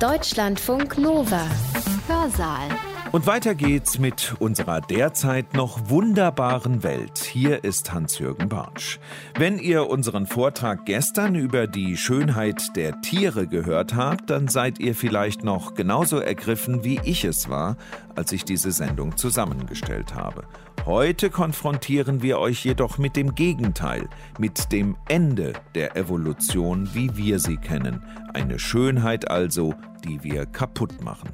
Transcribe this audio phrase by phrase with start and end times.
[0.00, 1.46] Deutschlandfunk Nova.
[2.08, 2.93] Hörsaal.
[3.14, 7.18] Und weiter geht's mit unserer derzeit noch wunderbaren Welt.
[7.18, 8.98] Hier ist Hans-Jürgen Bartsch.
[9.38, 14.96] Wenn ihr unseren Vortrag gestern über die Schönheit der Tiere gehört habt, dann seid ihr
[14.96, 17.76] vielleicht noch genauso ergriffen, wie ich es war,
[18.16, 20.42] als ich diese Sendung zusammengestellt habe.
[20.84, 24.08] Heute konfrontieren wir euch jedoch mit dem Gegenteil,
[24.40, 28.02] mit dem Ende der Evolution, wie wir sie kennen.
[28.32, 29.72] Eine Schönheit also,
[30.04, 31.28] die wir kaputt machen.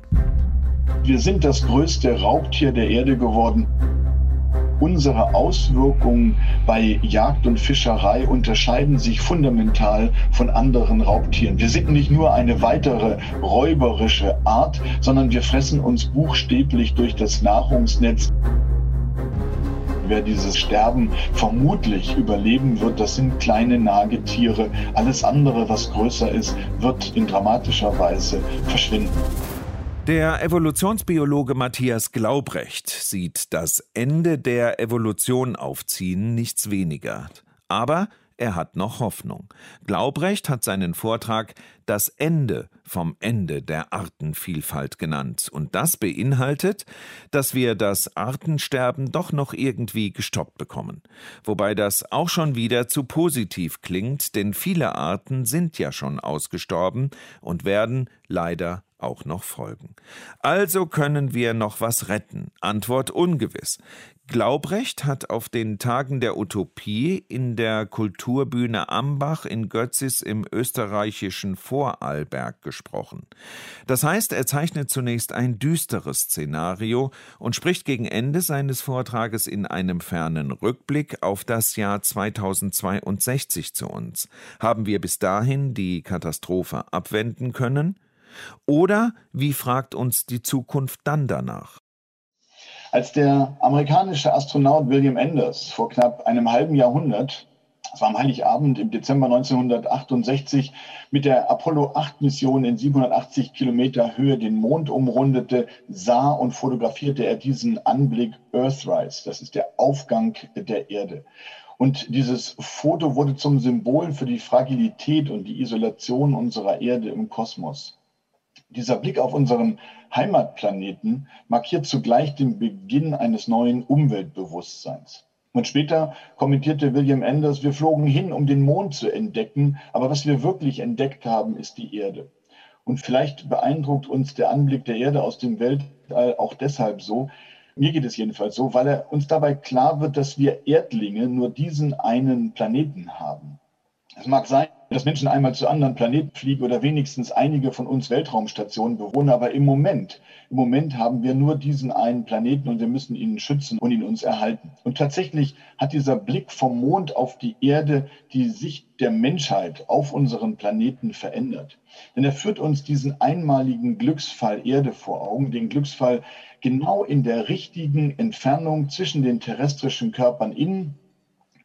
[1.02, 3.66] Wir sind das größte Raubtier der Erde geworden.
[4.80, 6.36] Unsere Auswirkungen
[6.66, 11.58] bei Jagd und Fischerei unterscheiden sich fundamental von anderen Raubtieren.
[11.58, 17.42] Wir sind nicht nur eine weitere räuberische Art, sondern wir fressen uns buchstäblich durch das
[17.42, 18.32] Nahrungsnetz
[20.10, 24.68] wer dieses Sterben vermutlich überleben wird, das sind kleine Nagetiere.
[24.94, 29.08] Alles andere, was größer ist, wird in dramatischer Weise verschwinden.
[30.06, 37.28] Der Evolutionsbiologe Matthias Glaubrecht sieht das Ende der Evolution aufziehen nichts weniger.
[37.68, 39.52] Aber er hat noch Hoffnung.
[39.86, 45.50] Glaubrecht hat seinen Vortrag Das Ende vom Ende der Artenvielfalt genannt.
[45.52, 46.86] Und das beinhaltet,
[47.30, 51.02] dass wir das Artensterben doch noch irgendwie gestoppt bekommen.
[51.44, 57.10] Wobei das auch schon wieder zu positiv klingt, denn viele Arten sind ja schon ausgestorben
[57.42, 59.94] und werden leider auch noch folgen.
[60.40, 62.50] Also können wir noch was retten?
[62.60, 63.78] Antwort ungewiss.
[64.30, 71.56] Glaubrecht hat auf den Tagen der Utopie in der Kulturbühne Ambach in Götzis im österreichischen
[71.56, 73.26] Vorarlberg gesprochen.
[73.88, 79.66] Das heißt, er zeichnet zunächst ein düsteres Szenario und spricht gegen Ende seines Vortrages in
[79.66, 84.28] einem fernen Rückblick auf das Jahr 2062 zu uns.
[84.60, 87.96] Haben wir bis dahin die Katastrophe abwenden können?
[88.66, 91.80] Oder wie fragt uns die Zukunft dann danach?
[92.92, 97.46] Als der amerikanische Astronaut William Enders vor knapp einem halben Jahrhundert,
[97.90, 100.72] das war am Heiligabend im Dezember 1968,
[101.10, 107.24] mit der Apollo 8 Mission in 780 Kilometer Höhe den Mond umrundete, sah und fotografierte
[107.24, 109.22] er diesen Anblick Earthrise.
[109.24, 111.24] Das ist der Aufgang der Erde.
[111.78, 117.28] Und dieses Foto wurde zum Symbol für die Fragilität und die Isolation unserer Erde im
[117.28, 117.99] Kosmos.
[118.70, 119.80] Dieser Blick auf unseren
[120.14, 125.24] Heimatplaneten markiert zugleich den Beginn eines neuen Umweltbewusstseins.
[125.52, 130.24] Und später kommentierte William Anders, wir flogen hin, um den Mond zu entdecken, aber was
[130.24, 132.30] wir wirklich entdeckt haben, ist die Erde.
[132.84, 137.28] Und vielleicht beeindruckt uns der Anblick der Erde aus dem Weltall auch deshalb so,
[137.74, 141.50] mir geht es jedenfalls so, weil er uns dabei klar wird, dass wir Erdlinge nur
[141.50, 143.58] diesen einen Planeten haben.
[144.16, 148.10] Es mag sein, dass Menschen einmal zu anderen Planeten fliegen oder wenigstens einige von uns
[148.10, 150.20] Weltraumstationen bewohnen, aber im Moment,
[150.50, 154.02] im Moment haben wir nur diesen einen Planeten und wir müssen ihn schützen und ihn
[154.02, 154.72] uns erhalten.
[154.82, 160.12] Und tatsächlich hat dieser Blick vom Mond auf die Erde die Sicht der Menschheit auf
[160.12, 161.78] unseren Planeten verändert.
[162.16, 166.22] Denn er führt uns diesen einmaligen Glücksfall Erde vor Augen, den Glücksfall
[166.60, 170.96] genau in der richtigen Entfernung zwischen den terrestrischen Körpern in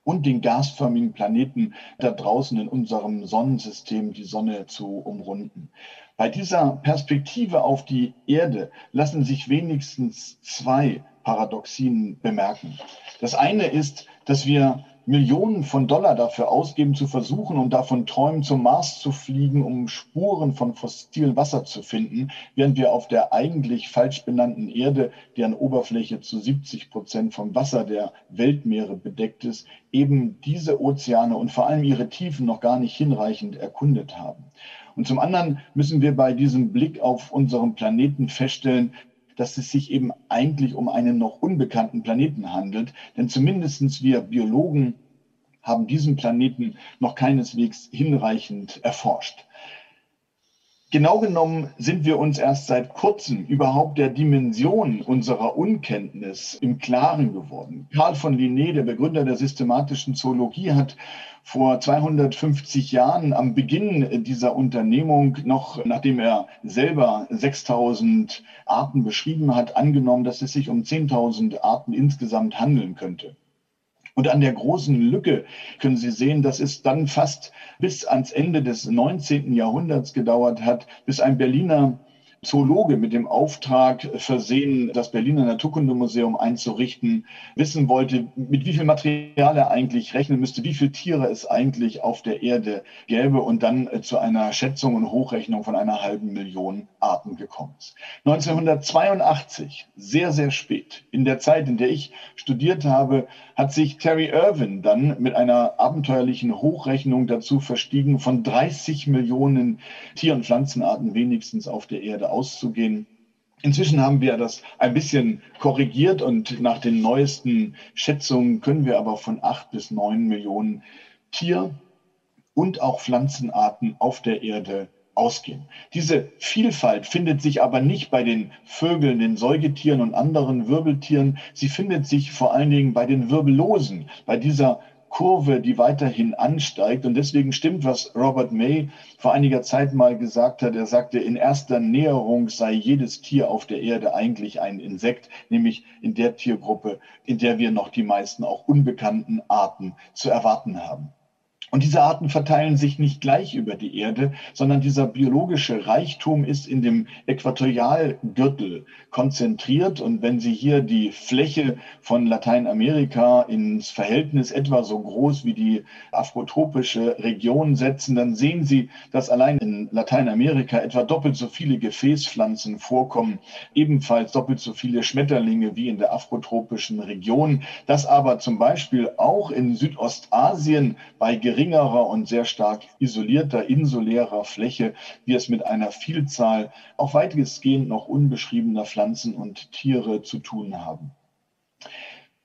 [0.06, 5.70] und den gasförmigen Planeten da draußen in unserem Sonnensystem, die Sonne zu umrunden.
[6.16, 12.80] Bei dieser Perspektive auf die Erde lassen sich wenigstens zwei Paradoxien bemerken.
[13.20, 18.42] Das eine ist, dass wir Millionen von Dollar dafür ausgeben, zu versuchen und davon träumen,
[18.42, 23.32] zum Mars zu fliegen, um Spuren von fossilem Wasser zu finden, während wir auf der
[23.32, 29.68] eigentlich falsch benannten Erde, deren Oberfläche zu 70 Prozent vom Wasser der Weltmeere bedeckt ist,
[29.92, 34.46] eben diese Ozeane und vor allem ihre Tiefen noch gar nicht hinreichend erkundet haben.
[34.96, 38.94] Und zum anderen müssen wir bei diesem Blick auf unseren Planeten feststellen,
[39.36, 42.94] dass es sich eben eigentlich um einen noch unbekannten Planeten handelt.
[43.18, 44.96] Denn zumindestens wir Biologen
[45.62, 49.46] haben diesen Planeten noch keineswegs hinreichend erforscht.
[50.92, 57.34] Genau genommen sind wir uns erst seit kurzem überhaupt der Dimension unserer Unkenntnis im Klaren
[57.34, 57.90] geworden.
[57.94, 60.96] Karl von Linné, der Begründer der systematischen Zoologie, hat
[61.48, 69.78] vor 250 Jahren am Beginn dieser Unternehmung, noch nachdem er selber 6000 Arten beschrieben hat,
[69.78, 73.36] angenommen, dass es sich um 10.000 Arten insgesamt handeln könnte.
[74.16, 75.46] Und an der großen Lücke
[75.78, 79.54] können Sie sehen, dass es dann fast bis ans Ende des 19.
[79.54, 82.00] Jahrhunderts gedauert hat, bis ein Berliner
[82.46, 87.26] Zoologe mit dem Auftrag versehen, das Berliner Naturkundemuseum einzurichten,
[87.56, 92.04] wissen wollte, mit wie viel Material er eigentlich rechnen müsste, wie viele Tiere es eigentlich
[92.04, 96.34] auf der Erde gäbe und dann äh, zu einer Schätzung und Hochrechnung von einer halben
[96.34, 97.96] Million Arten gekommen ist.
[98.26, 104.28] 1982, sehr, sehr spät, in der Zeit, in der ich studiert habe, hat sich Terry
[104.28, 109.80] Irwin dann mit einer abenteuerlichen Hochrechnung dazu verstiegen, von 30 Millionen
[110.16, 113.08] Tier- und Pflanzenarten wenigstens auf der Erde auszugehen.
[113.62, 119.18] Inzwischen haben wir das ein bisschen korrigiert und nach den neuesten Schätzungen können wir aber
[119.18, 120.84] von acht bis neun Millionen
[121.32, 121.74] Tier-
[122.54, 125.64] und auch Pflanzenarten auf der Erde ausgehen.
[125.94, 131.38] Diese Vielfalt findet sich aber nicht bei den Vögeln, den Säugetieren und anderen Wirbeltieren.
[131.54, 137.06] Sie findet sich vor allen Dingen bei den Wirbellosen, bei dieser Kurve, die weiterhin ansteigt.
[137.06, 140.76] Und deswegen stimmt, was Robert May vor einiger Zeit mal gesagt hat.
[140.76, 145.84] Er sagte, in erster Näherung sei jedes Tier auf der Erde eigentlich ein Insekt, nämlich
[146.02, 151.14] in der Tiergruppe, in der wir noch die meisten auch unbekannten Arten zu erwarten haben.
[151.76, 156.70] Und diese Arten verteilen sich nicht gleich über die Erde, sondern dieser biologische Reichtum ist
[156.70, 160.00] in dem Äquatorialgürtel konzentriert.
[160.00, 165.84] Und wenn Sie hier die Fläche von Lateinamerika ins Verhältnis etwa so groß wie die
[166.14, 172.80] afrotropische Region setzen, dann sehen Sie, dass allein in Lateinamerika etwa doppelt so viele Gefäßpflanzen
[172.80, 173.40] vorkommen,
[173.74, 179.52] ebenfalls doppelt so viele Schmetterlinge wie in der afrotropischen Region, dass aber zum Beispiel auch
[179.52, 184.94] in Südostasien bei geringen geringerer und sehr stark isolierter, insulärer Fläche
[185.26, 191.12] wir es mit einer Vielzahl auch weitestgehend noch unbeschriebener Pflanzen und Tiere zu tun haben.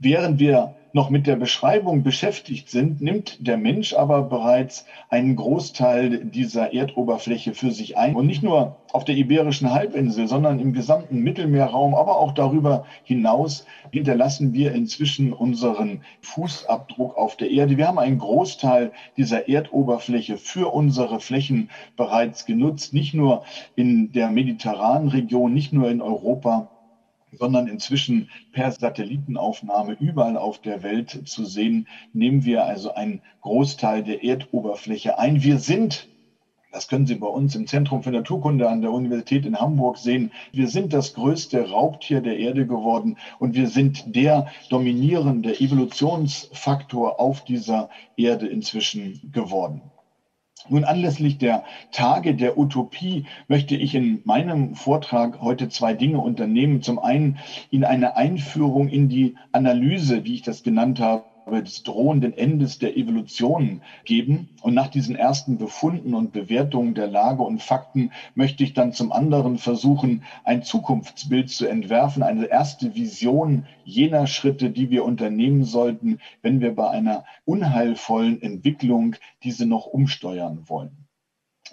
[0.02, 6.25] Während wir noch mit der Beschreibung beschäftigt sind, nimmt der Mensch aber bereits einen Großteil
[6.25, 8.17] dieser Erdoberfläche für sich ein.
[8.17, 13.67] Und nicht nur auf der Iberischen Halbinsel, sondern im gesamten Mittelmeerraum, aber auch darüber hinaus
[13.91, 17.76] hinterlassen wir inzwischen unseren Fußabdruck auf der Erde.
[17.76, 21.69] Wir haben einen Großteil dieser Erdoberfläche für unsere Flächen
[21.99, 23.44] bereits genutzt, nicht nur
[23.76, 26.70] in der mediterranen Region, nicht nur in Europa,
[27.32, 34.02] sondern inzwischen per Satellitenaufnahme überall auf der Welt zu sehen, nehmen wir also einen Großteil
[34.02, 35.42] der Erdoberfläche ein.
[35.42, 36.08] Wir sind
[36.72, 40.30] das können Sie bei uns im Zentrum für Naturkunde an der Universität in Hamburg sehen.
[40.52, 47.44] Wir sind das größte Raubtier der Erde geworden und wir sind der dominierende Evolutionsfaktor auf
[47.44, 49.82] dieser Erde inzwischen geworden.
[50.68, 56.82] Nun, anlässlich der Tage der Utopie möchte ich in meinem Vortrag heute zwei Dinge unternehmen.
[56.82, 57.38] Zum einen
[57.70, 61.24] Ihnen eine Einführung in die Analyse, wie ich das genannt habe,
[61.58, 64.50] des drohenden Endes der Evolution geben.
[64.62, 69.11] Und nach diesen ersten Befunden und Bewertungen der Lage und Fakten möchte ich dann zum
[69.12, 76.20] anderen versuchen, ein Zukunftsbild zu entwerfen, eine erste Vision jener Schritte, die wir unternehmen sollten,
[76.43, 81.08] wenn wir bei einer unheilvollen Entwicklung diese noch umsteuern wollen.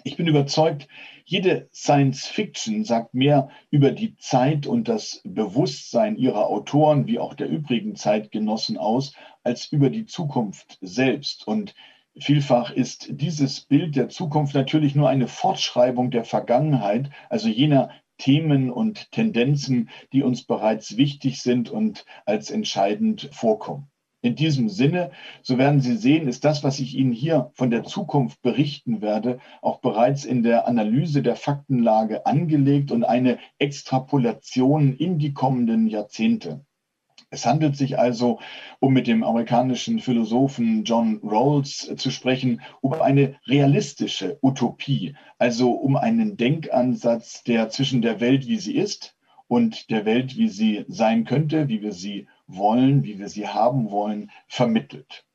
[0.04, 0.88] Ich bin überzeugt,
[1.24, 7.34] jede Science Fiction sagt mehr über die Zeit und das Bewusstsein ihrer Autoren wie auch
[7.34, 9.12] der übrigen Zeitgenossen aus,
[9.48, 11.48] als über die Zukunft selbst.
[11.48, 11.74] Und
[12.18, 18.70] vielfach ist dieses Bild der Zukunft natürlich nur eine Fortschreibung der Vergangenheit, also jener Themen
[18.70, 23.90] und Tendenzen, die uns bereits wichtig sind und als entscheidend vorkommen.
[24.20, 25.12] In diesem Sinne,
[25.42, 29.38] so werden Sie sehen, ist das, was ich Ihnen hier von der Zukunft berichten werde,
[29.62, 36.66] auch bereits in der Analyse der Faktenlage angelegt und eine Extrapolation in die kommenden Jahrzehnte.
[37.30, 38.40] Es handelt sich also,
[38.80, 45.96] um mit dem amerikanischen Philosophen John Rawls zu sprechen, um eine realistische Utopie, also um
[45.96, 49.14] einen Denkansatz, der zwischen der Welt, wie sie ist,
[49.46, 53.90] und der Welt, wie sie sein könnte, wie wir sie wollen, wie wir sie haben
[53.90, 55.27] wollen, vermittelt.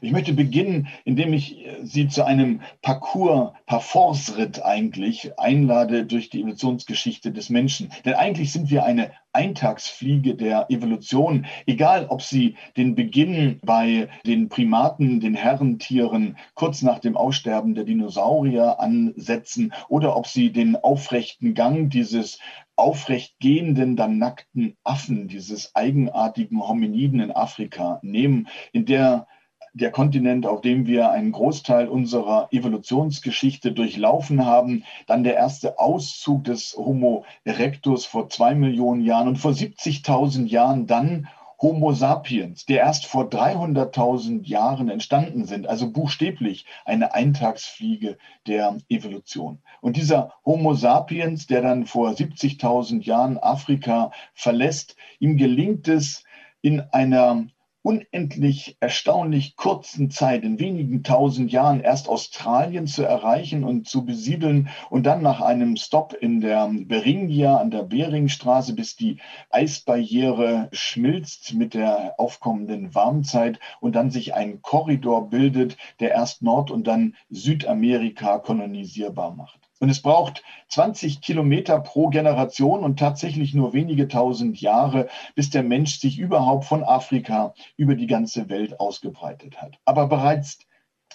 [0.00, 6.40] Ich möchte beginnen, indem ich äh, Sie zu einem Parcours, Parforce-Ritt eigentlich einlade durch die
[6.40, 7.92] Evolutionsgeschichte des Menschen.
[8.04, 14.48] Denn eigentlich sind wir eine Eintagsfliege der Evolution, egal ob Sie den Beginn bei den
[14.48, 21.54] Primaten, den Herrentieren kurz nach dem Aussterben der Dinosaurier ansetzen oder ob Sie den aufrechten
[21.54, 22.38] Gang dieses
[22.74, 29.26] aufrecht gehenden, dann nackten Affen, dieses eigenartigen Hominiden in Afrika nehmen, in der
[29.72, 34.84] der Kontinent, auf dem wir einen Großteil unserer Evolutionsgeschichte durchlaufen haben.
[35.06, 40.86] Dann der erste Auszug des Homo erectus vor zwei Millionen Jahren und vor 70.000 Jahren
[40.86, 41.28] dann
[41.60, 49.58] Homo sapiens, der erst vor 300.000 Jahren entstanden sind, also buchstäblich eine Eintagsfliege der Evolution.
[49.82, 56.24] Und dieser Homo sapiens, der dann vor 70.000 Jahren Afrika verlässt, ihm gelingt es
[56.62, 57.46] in einer
[57.82, 64.68] unendlich erstaunlich kurzen Zeit, in wenigen tausend Jahren, erst Australien zu erreichen und zu besiedeln
[64.90, 69.18] und dann nach einem Stopp in der Beringia an der Beringstraße, bis die
[69.48, 76.70] Eisbarriere schmilzt mit der aufkommenden Warmzeit und dann sich ein Korridor bildet, der erst Nord-
[76.70, 79.69] und dann Südamerika kolonisierbar macht.
[79.80, 85.62] Und es braucht 20 Kilometer pro Generation und tatsächlich nur wenige tausend Jahre, bis der
[85.62, 89.78] Mensch sich überhaupt von Afrika über die ganze Welt ausgebreitet hat.
[89.86, 90.58] Aber bereits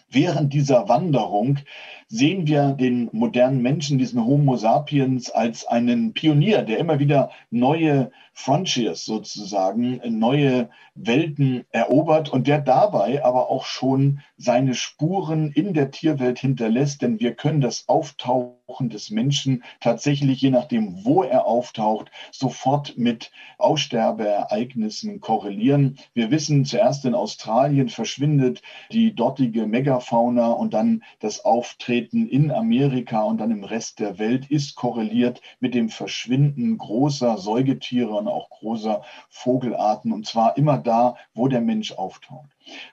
[0.09, 1.59] während dieser Wanderung
[2.07, 8.11] sehen wir den modernen Menschen, diesen Homo sapiens, als einen Pionier, der immer wieder neue
[8.37, 15.89] Frontiers sozusagen, neue Welten erobert und der dabei aber auch schon seine Spuren in der
[15.89, 22.11] Tierwelt hinterlässt, denn wir können das Auftauchen des Menschen tatsächlich, je nachdem, wo er auftaucht,
[22.31, 25.97] sofort mit Aussterbeereignissen korrelieren.
[26.13, 28.61] Wir wissen, zuerst in Australien verschwindet
[28.91, 34.51] die dortige Megafauna und dann das Auftreten in Amerika und dann im Rest der Welt
[34.51, 41.15] ist korreliert mit dem Verschwinden großer Säugetiere und auch großer Vogelarten und zwar immer da,
[41.33, 42.49] wo der Mensch auftaucht.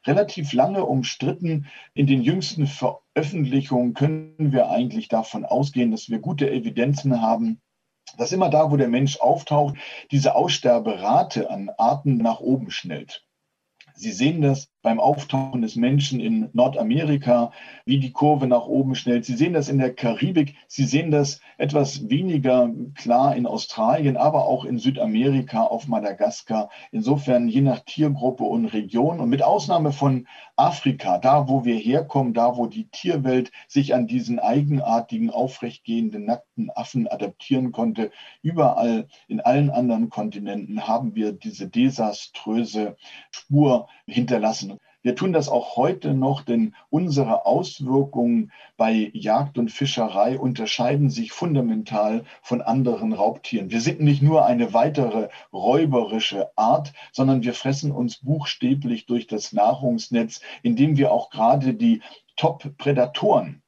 [0.06, 1.66] Relativ lange umstritten.
[1.94, 7.60] In den jüngsten Veröffentlichungen können wir eigentlich davon ausgehen, dass wir gute Evidenzen haben,
[8.18, 9.76] dass immer da, wo der Mensch auftaucht,
[10.10, 13.26] diese Aussterberate an Arten nach oben schnellt.
[13.94, 17.52] Sie sehen das beim Auftauchen des Menschen in Nordamerika,
[17.84, 19.24] wie die Kurve nach oben schnellt.
[19.24, 20.56] Sie sehen das in der Karibik.
[20.66, 26.70] Sie sehen das etwas weniger klar in Australien, aber auch in Südamerika, auf Madagaskar.
[26.90, 32.34] Insofern je nach Tiergruppe und Region und mit Ausnahme von Afrika, da wo wir herkommen,
[32.34, 38.10] da wo die Tierwelt sich an diesen eigenartigen, aufrechtgehenden, nackten Affen adaptieren konnte,
[38.42, 42.96] überall in allen anderen Kontinenten haben wir diese desaströse
[43.30, 44.78] Spur hinterlassen.
[45.02, 51.32] Wir tun das auch heute noch, denn unsere Auswirkungen bei Jagd und Fischerei unterscheiden sich
[51.32, 53.72] fundamental von anderen Raubtieren.
[53.72, 59.52] Wir sind nicht nur eine weitere räuberische Art, sondern wir fressen uns buchstäblich durch das
[59.52, 62.00] Nahrungsnetz, indem wir auch gerade die
[62.36, 63.62] Top-Prädatoren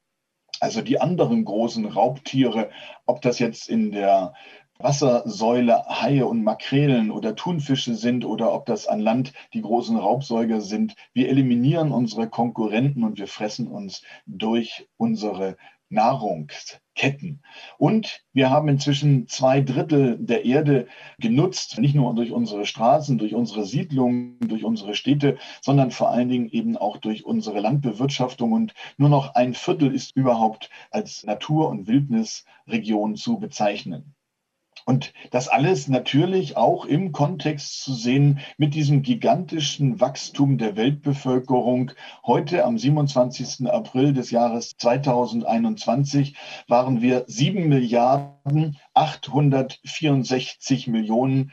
[0.60, 2.70] also die anderen großen Raubtiere,
[3.04, 4.32] ob das jetzt in der
[4.78, 10.60] Wassersäule Haie und Makrelen oder Thunfische sind oder ob das an Land die großen Raubsäuger
[10.60, 10.96] sind.
[11.12, 15.56] Wir eliminieren unsere Konkurrenten und wir fressen uns durch unsere
[15.90, 17.42] Nahrungsketten.
[17.78, 20.88] Und wir haben inzwischen zwei Drittel der Erde
[21.18, 26.28] genutzt, nicht nur durch unsere Straßen, durch unsere Siedlungen, durch unsere Städte, sondern vor allen
[26.28, 28.52] Dingen eben auch durch unsere Landbewirtschaftung.
[28.52, 34.13] Und nur noch ein Viertel ist überhaupt als Natur- und Wildnisregion zu bezeichnen.
[34.86, 41.92] Und das alles natürlich auch im Kontext zu sehen mit diesem gigantischen Wachstum der Weltbevölkerung.
[42.26, 43.66] Heute am 27.
[43.70, 46.36] April des Jahres 2021
[46.68, 51.52] waren wir 7 Milliarden 864 Millionen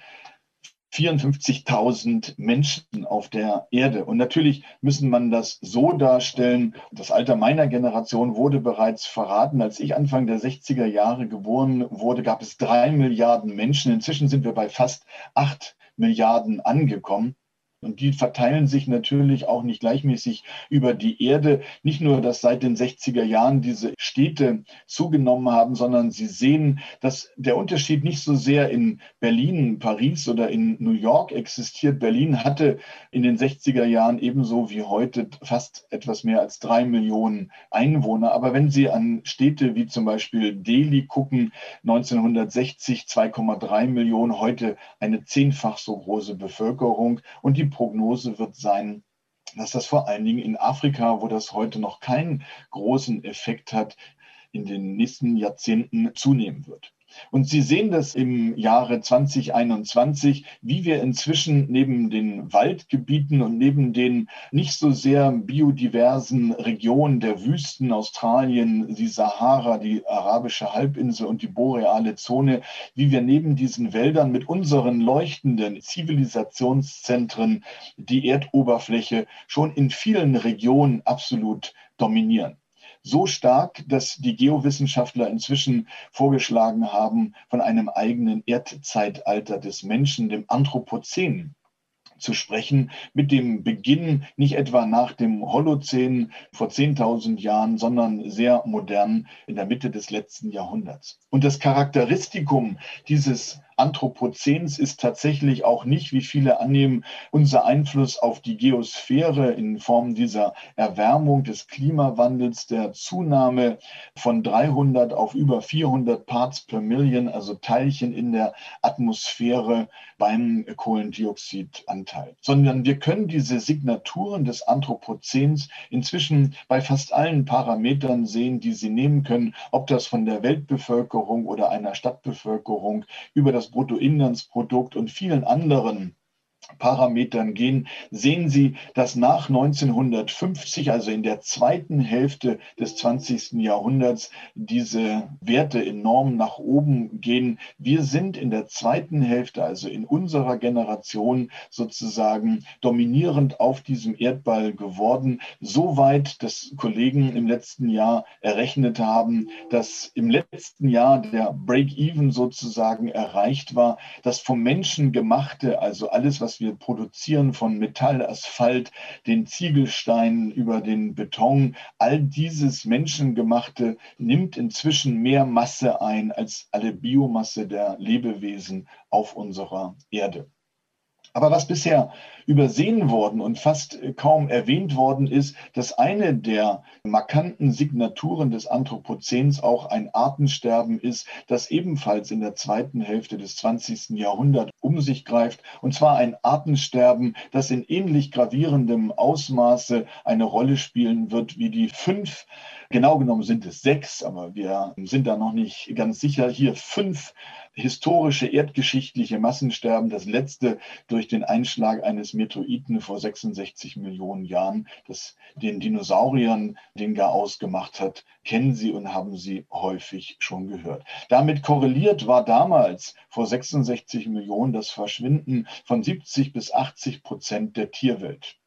[0.93, 4.05] 54.000 Menschen auf der Erde.
[4.05, 6.75] Und natürlich müssen man das so darstellen.
[6.91, 9.61] Das Alter meiner Generation wurde bereits verraten.
[9.61, 13.93] Als ich Anfang der 60er Jahre geboren wurde, gab es drei Milliarden Menschen.
[13.93, 17.35] Inzwischen sind wir bei fast acht Milliarden angekommen.
[17.83, 21.61] Und die verteilen sich natürlich auch nicht gleichmäßig über die Erde.
[21.81, 27.31] Nicht nur, dass seit den 60er Jahren diese Städte zugenommen haben, sondern sie sehen, dass
[27.37, 31.99] der Unterschied nicht so sehr in Berlin, Paris oder in New York existiert.
[31.99, 32.77] Berlin hatte
[33.09, 38.31] in den 60er Jahren ebenso wie heute fast etwas mehr als drei Millionen Einwohner.
[38.31, 45.23] Aber wenn Sie an Städte wie zum Beispiel Delhi gucken, 1960 2,3 Millionen, heute eine
[45.23, 47.21] zehnfach so große Bevölkerung.
[47.41, 49.03] Und die Prognose wird sein,
[49.55, 53.97] dass das vor allen Dingen in Afrika, wo das heute noch keinen großen Effekt hat,
[54.51, 56.93] in den nächsten Jahrzehnten zunehmen wird.
[57.31, 63.93] Und Sie sehen das im Jahre 2021, wie wir inzwischen neben den Waldgebieten und neben
[63.93, 71.41] den nicht so sehr biodiversen Regionen der Wüsten, Australien, die Sahara, die arabische Halbinsel und
[71.41, 72.61] die boreale Zone,
[72.95, 77.63] wie wir neben diesen Wäldern mit unseren leuchtenden Zivilisationszentren
[77.97, 82.60] die Erdoberfläche schon in vielen Regionen absolut dominieren
[83.03, 90.45] so stark, dass die Geowissenschaftler inzwischen vorgeschlagen haben, von einem eigenen Erdzeitalter des Menschen, dem
[90.47, 91.55] Anthropozän,
[92.21, 98.63] zu sprechen, mit dem Beginn nicht etwa nach dem Holozän vor 10.000 Jahren, sondern sehr
[98.65, 101.19] modern in der Mitte des letzten Jahrhunderts.
[101.29, 102.77] Und das Charakteristikum
[103.07, 109.79] dieses Anthropozäns ist tatsächlich auch nicht, wie viele annehmen, unser Einfluss auf die Geosphäre in
[109.79, 113.79] Form dieser Erwärmung des Klimawandels, der Zunahme
[114.15, 119.87] von 300 auf über 400 Parts per Million, also Teilchen in der Atmosphäre
[120.19, 128.59] beim Kohlendioxidanteil, sondern wir können diese Signaturen des Anthropozäns inzwischen bei fast allen Parametern sehen,
[128.59, 134.95] die Sie nehmen können, ob das von der Weltbevölkerung oder einer Stadtbevölkerung über das Bruttoinlandsprodukt
[134.95, 136.15] und vielen anderen
[136.79, 143.53] Parametern gehen, sehen Sie, dass nach 1950, also in der zweiten Hälfte des 20.
[143.53, 147.59] Jahrhunderts, diese Werte enorm nach oben gehen.
[147.77, 154.73] Wir sind in der zweiten Hälfte, also in unserer Generation sozusagen dominierend auf diesem Erdball
[154.73, 161.53] geworden, so weit, dass Kollegen im letzten Jahr errechnet haben, dass im letzten Jahr der
[161.53, 168.25] Break-Even sozusagen erreicht war, das vom Menschen gemachte, also alles, was wir produzieren von Metall,
[168.25, 168.91] Asphalt,
[169.27, 176.93] den Ziegelsteinen über den Beton, all dieses Menschengemachte nimmt inzwischen mehr Masse ein als alle
[176.93, 180.49] Biomasse der Lebewesen auf unserer Erde.
[181.33, 182.11] Aber was bisher
[182.45, 189.63] übersehen worden und fast kaum erwähnt worden ist, dass eine der markanten Signaturen des Anthropozäns
[189.63, 194.09] auch ein Artensterben ist, das ebenfalls in der zweiten Hälfte des 20.
[194.09, 195.63] Jahrhunderts um sich greift.
[195.81, 201.87] Und zwar ein Artensterben, das in ähnlich gravierendem Ausmaße eine Rolle spielen wird wie die
[201.87, 202.45] fünf
[202.91, 206.49] Genau genommen sind es sechs, aber wir sind da noch nicht ganz sicher.
[206.49, 207.33] Hier fünf
[207.71, 210.09] historische erdgeschichtliche Massensterben.
[210.09, 217.13] Das letzte durch den Einschlag eines Meteoriten vor 66 Millionen Jahren, das den Dinosauriern den
[217.13, 221.05] gar ausgemacht hat, kennen Sie und haben Sie häufig schon gehört.
[221.29, 227.91] Damit korreliert war damals vor 66 Millionen das Verschwinden von 70 bis 80 Prozent der
[227.91, 228.57] Tierwelt.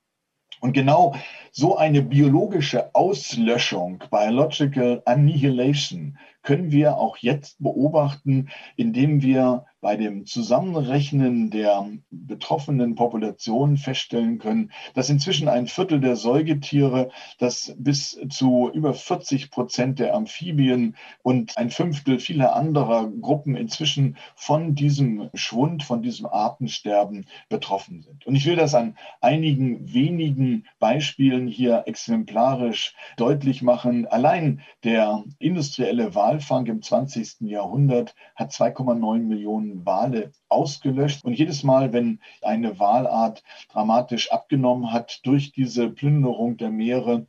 [0.61, 1.15] Und genau
[1.53, 10.25] so eine biologische Auslöschung, Biological Annihilation, können wir auch jetzt beobachten, indem wir bei dem
[10.25, 18.71] Zusammenrechnen der betroffenen Populationen feststellen können, dass inzwischen ein Viertel der Säugetiere, das bis zu
[18.73, 25.83] über 40 Prozent der Amphibien und ein Fünftel vieler anderer Gruppen inzwischen von diesem Schwund,
[25.83, 28.27] von diesem Artensterben betroffen sind.
[28.27, 34.07] Und ich will das an einigen wenigen Beispielen hier exemplarisch deutlich machen.
[34.07, 37.43] Allein der industrielle Walfang im 20.
[37.43, 41.25] Jahrhundert hat 2,9 Millionen Wale ausgelöscht.
[41.25, 47.27] Und jedes Mal, wenn eine Walart dramatisch abgenommen hat durch diese Plünderung der Meere,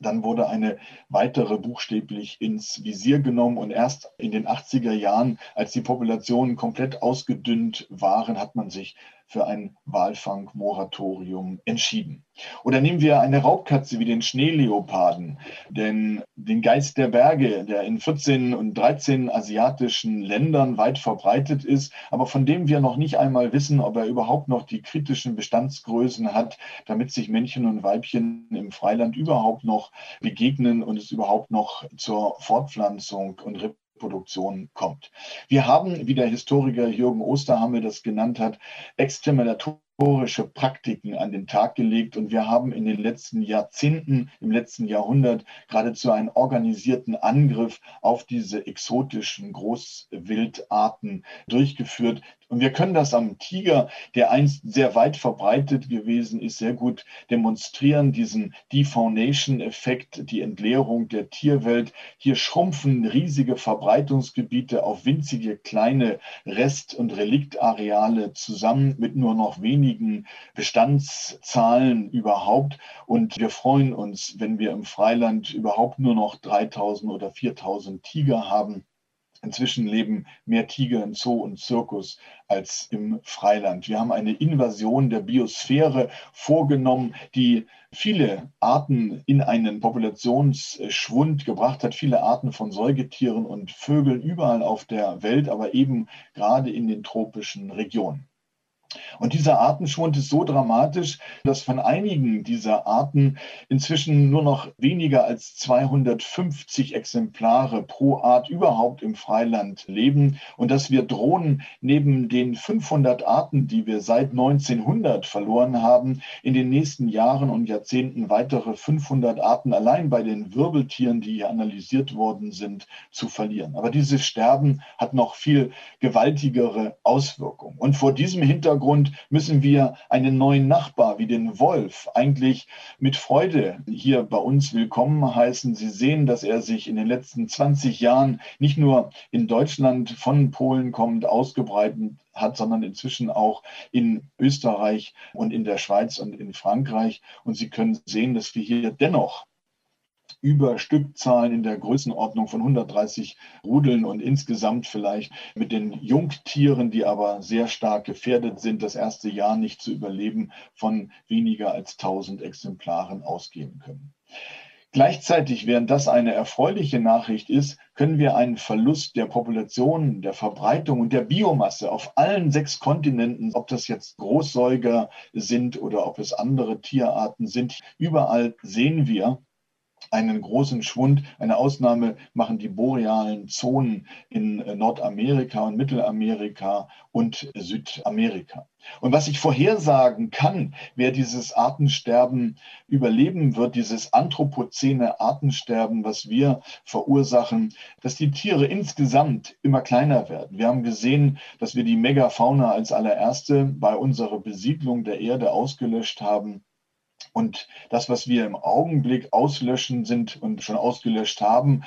[0.00, 5.72] dann wurde eine weitere buchstäblich ins Visier genommen und erst in den 80er Jahren, als
[5.72, 12.24] die Populationen komplett ausgedünnt waren, hat man sich für ein Walfangmoratorium entschieden.
[12.64, 15.38] Oder nehmen wir eine Raubkatze wie den Schneeleoparden,
[15.70, 21.92] denn den Geist der Berge, der in 14 und 13 asiatischen Ländern weit verbreitet ist,
[22.10, 26.32] aber von dem wir noch nicht einmal wissen, ob er überhaupt noch die kritischen Bestandsgrößen
[26.32, 31.84] hat, damit sich Männchen und Weibchen im Freiland überhaupt noch begegnen und es überhaupt noch
[31.96, 35.10] zur Fortpflanzung und Produktion kommt.
[35.48, 38.58] Wir haben, wie der Historiker Jürgen Osterhammel das genannt hat,
[39.98, 44.86] exterminatorische Praktiken an den Tag gelegt und wir haben in den letzten Jahrzehnten, im letzten
[44.86, 53.38] Jahrhundert geradezu einen organisierten Angriff auf diese exotischen Großwildarten durchgeführt, und wir können das am
[53.38, 61.08] Tiger, der einst sehr weit verbreitet gewesen ist, sehr gut demonstrieren, diesen Defaunation-Effekt, die Entleerung
[61.08, 61.92] der Tierwelt.
[62.18, 69.85] Hier schrumpfen riesige Verbreitungsgebiete auf winzige kleine Rest- und Reliktareale zusammen mit nur noch wenigen
[70.54, 72.78] Bestandszahlen überhaupt.
[73.06, 78.50] Und wir freuen uns, wenn wir im Freiland überhaupt nur noch 3000 oder 4000 Tiger
[78.50, 78.84] haben.
[79.42, 82.18] Inzwischen leben mehr Tiger im Zoo und Zirkus
[82.48, 83.88] als im Freiland.
[83.88, 91.94] Wir haben eine Invasion der Biosphäre vorgenommen, die viele Arten in einen Populationsschwund gebracht hat,
[91.94, 97.02] viele Arten von Säugetieren und Vögeln überall auf der Welt, aber eben gerade in den
[97.02, 98.28] tropischen Regionen.
[99.18, 105.24] Und dieser Artenschwund ist so dramatisch, dass von einigen dieser Arten inzwischen nur noch weniger
[105.24, 112.54] als 250 Exemplare pro Art überhaupt im Freiland leben und dass wir drohen, neben den
[112.54, 118.74] 500 Arten, die wir seit 1900 verloren haben, in den nächsten Jahren und Jahrzehnten weitere
[118.74, 123.76] 500 Arten allein bei den Wirbeltieren, die hier analysiert worden sind, zu verlieren.
[123.76, 127.78] Aber dieses Sterben hat noch viel gewaltigere Auswirkungen.
[127.78, 132.68] Und vor diesem Hintergrund Hintergrund müssen wir einen neuen Nachbar wie den Wolf eigentlich
[133.00, 135.74] mit Freude hier bei uns willkommen heißen.
[135.74, 140.52] Sie sehen, dass er sich in den letzten 20 Jahren nicht nur in Deutschland von
[140.52, 146.52] Polen kommt, ausgebreitet hat, sondern inzwischen auch in Österreich und in der Schweiz und in
[146.52, 147.22] Frankreich.
[147.42, 149.46] Und Sie können sehen, dass wir hier dennoch
[150.46, 157.04] über Stückzahlen in der Größenordnung von 130 Rudeln und insgesamt vielleicht mit den Jungtieren, die
[157.04, 162.42] aber sehr stark gefährdet sind, das erste Jahr nicht zu überleben, von weniger als 1000
[162.42, 164.14] Exemplaren ausgehen können.
[164.92, 171.00] Gleichzeitig, während das eine erfreuliche Nachricht ist, können wir einen Verlust der Population, der Verbreitung
[171.00, 176.32] und der Biomasse auf allen sechs Kontinenten, ob das jetzt Großsäuger sind oder ob es
[176.32, 179.42] andere Tierarten sind, überall sehen wir,
[180.10, 181.22] einen großen Schwund.
[181.38, 188.66] Eine Ausnahme machen die borealen Zonen in äh, Nordamerika und Mittelamerika und Südamerika.
[189.00, 196.60] Und was ich vorhersagen kann, wer dieses Artensterben überleben wird, dieses anthropozäne Artensterben, was wir
[196.84, 200.58] verursachen, dass die Tiere insgesamt immer kleiner werden.
[200.58, 206.20] Wir haben gesehen, dass wir die Megafauna als allererste bei unserer Besiedlung der Erde ausgelöscht
[206.20, 206.62] haben.
[207.36, 211.84] Und das, was wir im Augenblick auslöschen sind und schon ausgelöscht haben,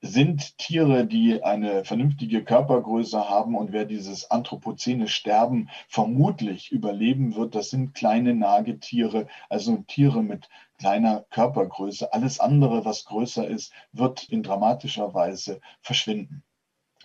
[0.00, 3.56] sind Tiere, die eine vernünftige Körpergröße haben.
[3.56, 10.48] Und wer dieses anthropozäne Sterben vermutlich überleben wird, das sind kleine Nagetiere, also Tiere mit
[10.78, 12.14] kleiner Körpergröße.
[12.14, 16.42] Alles andere, was größer ist, wird in dramatischer Weise verschwinden.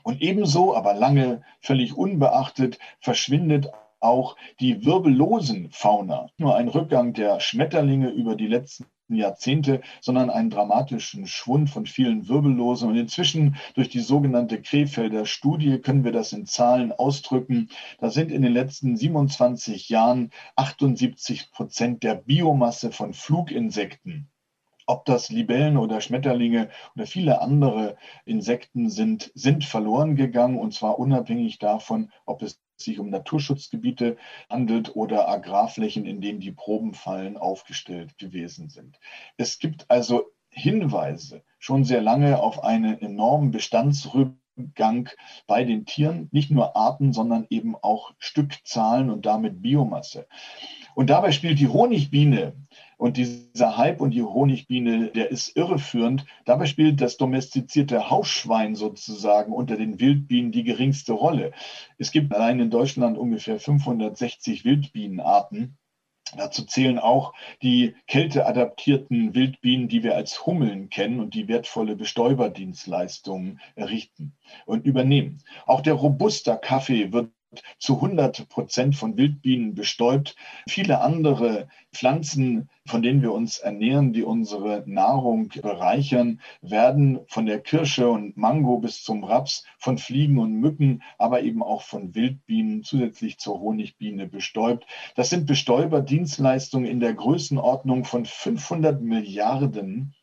[0.01, 3.69] Und ebenso, aber lange völlig unbeachtet, verschwindet
[4.01, 6.27] auch die wirbellosen Fauna.
[6.37, 12.27] Nur ein Rückgang der Schmetterlinge über die letzten Jahrzehnte, sondern einen dramatischen Schwund von vielen
[12.27, 12.89] Wirbellosen.
[12.89, 17.69] Und inzwischen durch die sogenannte Krefelder Studie können wir das in Zahlen ausdrücken.
[17.99, 24.27] Da sind in den letzten 27 Jahren 78 Prozent der Biomasse von Fluginsekten
[24.87, 30.99] ob das Libellen oder Schmetterlinge oder viele andere Insekten sind, sind verloren gegangen und zwar
[30.99, 34.17] unabhängig davon, ob es sich um Naturschutzgebiete
[34.49, 38.99] handelt oder Agrarflächen, in denen die Probenfallen aufgestellt gewesen sind.
[39.37, 45.09] Es gibt also Hinweise schon sehr lange auf einen enormen Bestandsrückgang
[45.47, 50.27] bei den Tieren, nicht nur Arten, sondern eben auch Stückzahlen und damit Biomasse.
[50.93, 52.53] Und dabei spielt die Honigbiene
[53.01, 56.23] und dieser Hype und die Honigbiene, der ist irreführend.
[56.45, 61.51] Dabei spielt das domestizierte Hausschwein sozusagen unter den Wildbienen die geringste Rolle.
[61.97, 65.79] Es gibt allein in Deutschland ungefähr 560 Wildbienenarten.
[66.37, 67.33] Dazu zählen auch
[67.63, 74.35] die kälteadaptierten Wildbienen, die wir als Hummeln kennen und die wertvolle Bestäuberdienstleistungen errichten
[74.67, 75.39] und übernehmen.
[75.65, 77.31] Auch der robuster Kaffee wird
[77.79, 80.35] zu 100 Prozent von Wildbienen bestäubt.
[80.67, 87.59] Viele andere Pflanzen, von denen wir uns ernähren, die unsere Nahrung bereichern, werden von der
[87.59, 92.83] Kirsche und Mango bis zum Raps von Fliegen und Mücken, aber eben auch von Wildbienen
[92.83, 94.85] zusätzlich zur Honigbiene bestäubt.
[95.15, 100.15] Das sind Bestäuberdienstleistungen in der Größenordnung von 500 Milliarden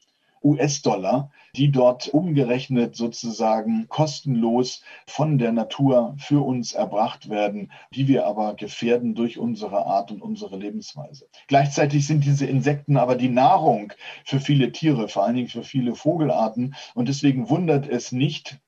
[0.42, 8.26] US-Dollar, die dort umgerechnet sozusagen kostenlos von der Natur für uns erbracht werden, die wir
[8.26, 11.28] aber gefährden durch unsere Art und unsere Lebensweise.
[11.46, 13.92] Gleichzeitig sind diese Insekten aber die Nahrung
[14.24, 16.74] für viele Tiere, vor allen Dingen für viele Vogelarten.
[16.94, 18.60] Und deswegen wundert es nicht,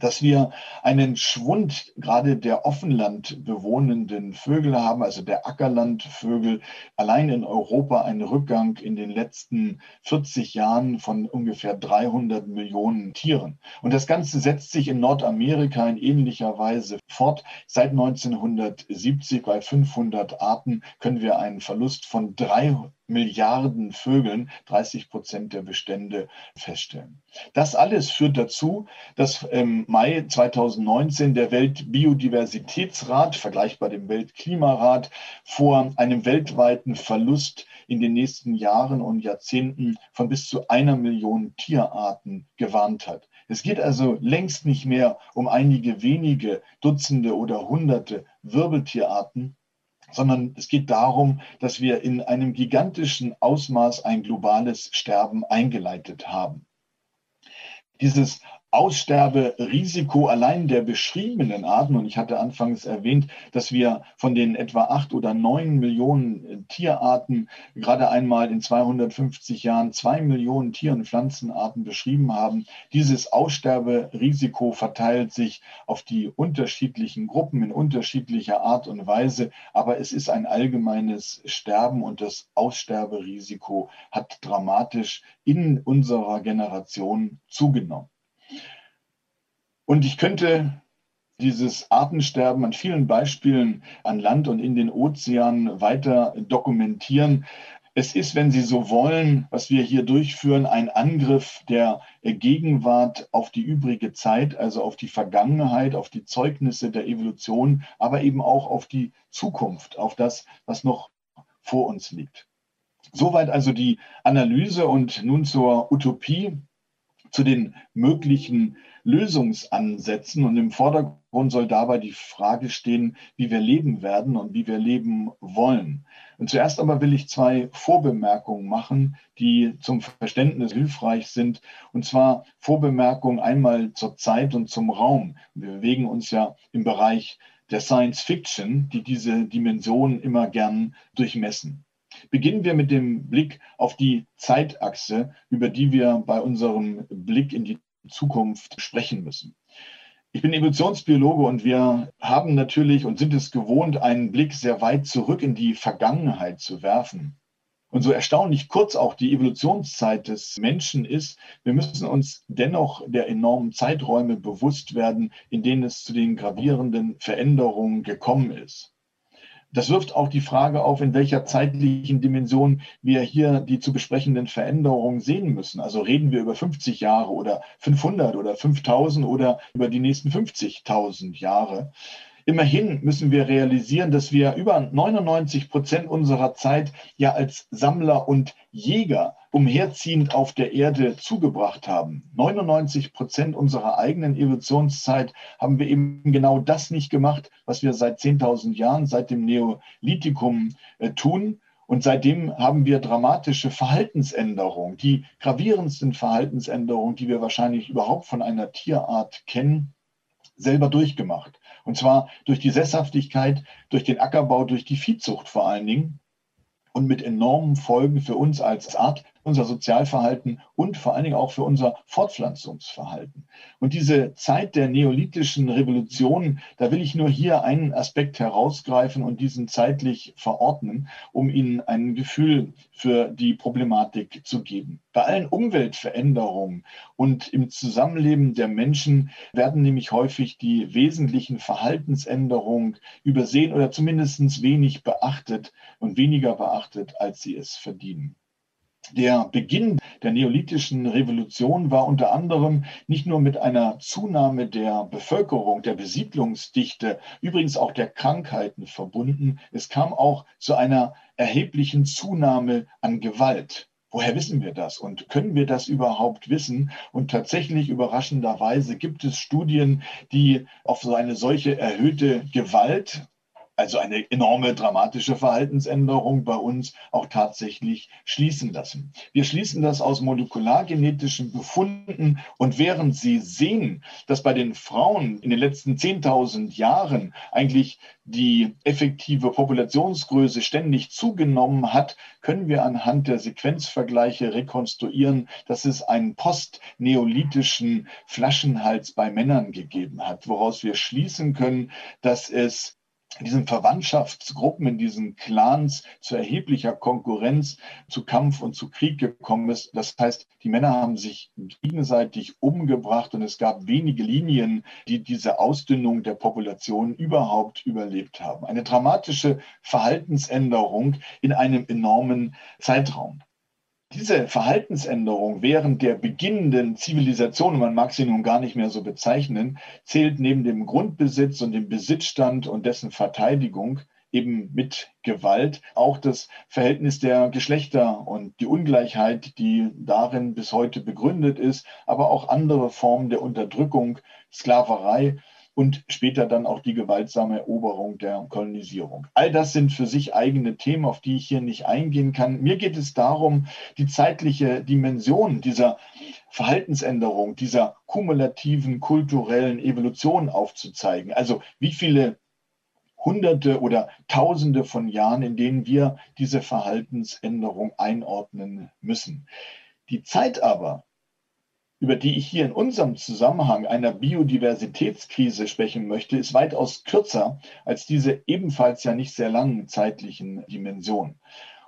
[0.00, 0.50] dass wir
[0.82, 6.60] einen Schwund gerade der Offenland bewohnenden Vögel haben, also der Ackerlandvögel,
[6.96, 13.58] allein in Europa einen Rückgang in den letzten 40 Jahren von ungefähr 300 Millionen Tieren.
[13.82, 17.44] Und das Ganze setzt sich in Nordamerika in ähnlicher Weise fort.
[17.66, 25.52] Seit 1970 bei 500 Arten können wir einen Verlust von 300 Milliarden Vögeln 30 Prozent
[25.52, 27.22] der Bestände feststellen.
[27.52, 35.10] Das alles führt dazu, dass im Mai 2019 der Weltbiodiversitätsrat, vergleichbar dem Weltklimarat,
[35.44, 41.54] vor einem weltweiten Verlust in den nächsten Jahren und Jahrzehnten von bis zu einer Million
[41.56, 43.28] Tierarten gewarnt hat.
[43.48, 49.56] Es geht also längst nicht mehr um einige wenige Dutzende oder Hunderte Wirbeltierarten,
[50.10, 56.66] sondern es geht darum, dass wir in einem gigantischen Ausmaß ein globales Sterben eingeleitet haben.
[58.00, 58.40] Dieses
[58.72, 64.84] Aussterberisiko allein der beschriebenen Arten, und ich hatte anfangs erwähnt, dass wir von den etwa
[64.84, 71.06] acht oder neun Millionen äh, Tierarten gerade einmal in 250 Jahren zwei Millionen Tier- und
[71.06, 72.66] Pflanzenarten beschrieben haben.
[72.92, 80.12] Dieses Aussterberisiko verteilt sich auf die unterschiedlichen Gruppen in unterschiedlicher Art und Weise, aber es
[80.12, 88.10] ist ein allgemeines Sterben und das Aussterberisiko hat dramatisch in unserer Generation zugenommen.
[89.86, 90.82] Und ich könnte
[91.40, 97.46] dieses Artensterben an vielen Beispielen an Land und in den Ozeanen weiter dokumentieren.
[97.94, 103.50] Es ist, wenn Sie so wollen, was wir hier durchführen, ein Angriff der Gegenwart auf
[103.50, 108.66] die übrige Zeit, also auf die Vergangenheit, auf die Zeugnisse der Evolution, aber eben auch
[108.66, 111.10] auf die Zukunft, auf das, was noch
[111.62, 112.48] vor uns liegt.
[113.12, 116.58] Soweit also die Analyse und nun zur Utopie,
[117.30, 120.44] zu den möglichen Lösungsansätzen.
[120.44, 124.78] Und im Vordergrund soll dabei die Frage stehen, wie wir leben werden und wie wir
[124.78, 126.04] leben wollen.
[126.38, 131.60] Und zuerst aber will ich zwei Vorbemerkungen machen, die zum Verständnis hilfreich sind.
[131.92, 135.36] Und zwar Vorbemerkungen einmal zur Zeit und zum Raum.
[135.54, 137.38] Wir bewegen uns ja im Bereich
[137.70, 141.84] der Science Fiction, die diese Dimension immer gern durchmessen.
[142.30, 147.64] Beginnen wir mit dem Blick auf die Zeitachse, über die wir bei unserem Blick in
[147.64, 149.54] die Zukunft sprechen müssen.
[150.32, 155.06] Ich bin Evolutionsbiologe und wir haben natürlich und sind es gewohnt, einen Blick sehr weit
[155.06, 157.38] zurück in die Vergangenheit zu werfen.
[157.88, 163.28] Und so erstaunlich kurz auch die Evolutionszeit des Menschen ist, wir müssen uns dennoch der
[163.28, 168.92] enormen Zeiträume bewusst werden, in denen es zu den gravierenden Veränderungen gekommen ist.
[169.76, 174.46] Das wirft auch die Frage auf, in welcher zeitlichen Dimension wir hier die zu besprechenden
[174.46, 175.80] Veränderungen sehen müssen.
[175.80, 181.36] Also reden wir über 50 Jahre oder 500 oder 5000 oder über die nächsten 50.000
[181.36, 181.92] Jahre.
[182.46, 188.54] Immerhin müssen wir realisieren, dass wir über 99 Prozent unserer Zeit ja als Sammler und
[188.70, 192.30] Jäger umherziehend auf der Erde zugebracht haben.
[192.34, 198.20] 99 Prozent unserer eigenen Evolutionszeit haben wir eben genau das nicht gemacht, was wir seit
[198.20, 201.62] 10.000 Jahren, seit dem Neolithikum äh, tun.
[201.86, 208.72] Und seitdem haben wir dramatische Verhaltensänderungen, die gravierendsten Verhaltensänderungen, die wir wahrscheinlich überhaupt von einer
[208.72, 209.94] Tierart kennen,
[210.56, 211.58] selber durchgemacht.
[211.86, 216.20] Und zwar durch die Sesshaftigkeit, durch den Ackerbau, durch die Viehzucht vor allen Dingen
[216.92, 221.52] und mit enormen Folgen für uns als Art, unser Sozialverhalten und vor allen Dingen auch
[221.52, 223.46] für unser Fortpflanzungsverhalten.
[223.78, 229.40] Und diese Zeit der neolithischen Revolution, da will ich nur hier einen Aspekt herausgreifen und
[229.40, 234.98] diesen zeitlich verordnen, um Ihnen ein Gefühl für die Problematik zu geben.
[235.12, 243.72] Bei allen Umweltveränderungen und im Zusammenleben der Menschen werden nämlich häufig die wesentlichen Verhaltensänderungen übersehen
[243.72, 248.34] oder zumindest wenig beachtet und weniger beachtet, als sie es verdienen.
[249.12, 255.82] Der Beginn der neolithischen Revolution war unter anderem nicht nur mit einer Zunahme der Bevölkerung,
[255.82, 259.60] der Besiedlungsdichte, übrigens auch der Krankheiten verbunden.
[259.70, 263.88] Es kam auch zu einer erheblichen Zunahme an Gewalt.
[264.10, 266.90] Woher wissen wir das und können wir das überhaupt wissen?
[267.12, 273.28] Und tatsächlich überraschenderweise gibt es Studien, die auf so eine solche erhöhte Gewalt
[273.76, 279.12] also eine enorme dramatische Verhaltensänderung bei uns auch tatsächlich schließen lassen.
[279.32, 285.50] Wir schließen das aus molekulargenetischen Befunden und während Sie sehen, dass bei den Frauen in
[285.50, 293.38] den letzten 10.000 Jahren eigentlich die effektive Populationsgröße ständig zugenommen hat, können wir anhand der
[293.38, 301.92] Sequenzvergleiche rekonstruieren, dass es einen postneolithischen Flaschenhals bei Männern gegeben hat, woraus wir schließen können,
[302.20, 302.96] dass es
[303.38, 307.76] in diesen Verwandtschaftsgruppen, in diesen Clans zu erheblicher Konkurrenz,
[308.08, 309.90] zu Kampf und zu Krieg gekommen ist.
[309.94, 311.50] Das heißt, die Männer haben sich
[311.82, 318.64] gegenseitig umgebracht und es gab wenige Linien, die diese Ausdünnung der Population überhaupt überlebt haben.
[318.64, 323.42] Eine dramatische Verhaltensänderung in einem enormen Zeitraum.
[324.12, 329.78] Diese Verhaltensänderung während der beginnenden Zivilisation, man mag sie nun gar nicht mehr so bezeichnen,
[330.04, 336.48] zählt neben dem Grundbesitz und dem Besitzstand und dessen Verteidigung eben mit Gewalt auch das
[336.68, 342.90] Verhältnis der Geschlechter und die Ungleichheit, die darin bis heute begründet ist, aber auch andere
[342.90, 344.20] Formen der Unterdrückung,
[344.52, 345.38] Sklaverei,
[345.76, 349.26] und später dann auch die gewaltsame Eroberung der Kolonisierung.
[349.34, 352.62] All das sind für sich eigene Themen, auf die ich hier nicht eingehen kann.
[352.62, 353.66] Mir geht es darum,
[353.98, 355.98] die zeitliche Dimension dieser
[356.48, 361.34] Verhaltensänderung, dieser kumulativen kulturellen Evolution aufzuzeigen.
[361.34, 362.38] Also wie viele
[363.22, 369.46] Hunderte oder Tausende von Jahren, in denen wir diese Verhaltensänderung einordnen müssen.
[370.08, 371.04] Die Zeit aber,
[371.98, 378.06] über die ich hier in unserem Zusammenhang einer Biodiversitätskrise sprechen möchte, ist weitaus kürzer als
[378.06, 381.38] diese ebenfalls ja nicht sehr langen zeitlichen Dimensionen.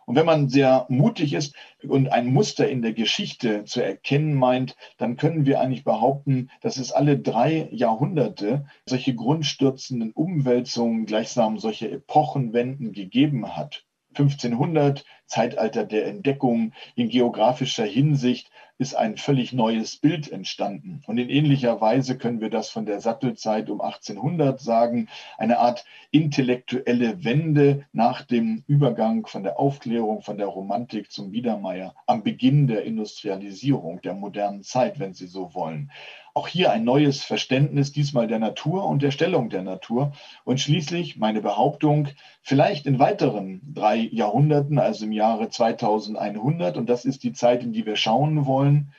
[0.07, 1.55] Und wenn man sehr mutig ist
[1.87, 6.79] und ein Muster in der Geschichte zu erkennen meint, dann können wir eigentlich behaupten, dass
[6.79, 13.85] es alle drei Jahrhunderte solche grundstürzenden Umwälzungen, gleichsam solche Epochenwenden gegeben hat.
[14.15, 21.03] 1500, Zeitalter der Entdeckung, in geografischer Hinsicht ist ein völlig neues Bild entstanden.
[21.07, 25.85] Und in ähnlicher Weise können wir das von der Sattelzeit um 1800 sagen, eine Art
[26.13, 32.69] intellektuelle Wende nach dem Übergang von der Aufklärung, von der Romantik zum Biedermeier am Beginn
[32.69, 35.91] der Industrialisierung der modernen Zeit, wenn Sie so wollen.
[36.35, 40.13] Auch hier ein neues Verständnis, diesmal der Natur und der Stellung der Natur.
[40.45, 42.09] Und schließlich meine Behauptung,
[42.43, 47.73] vielleicht in weiteren drei Jahrhunderten, also im Jahre 2100, und das ist die Zeit, in
[47.73, 48.93] die wir schauen wollen.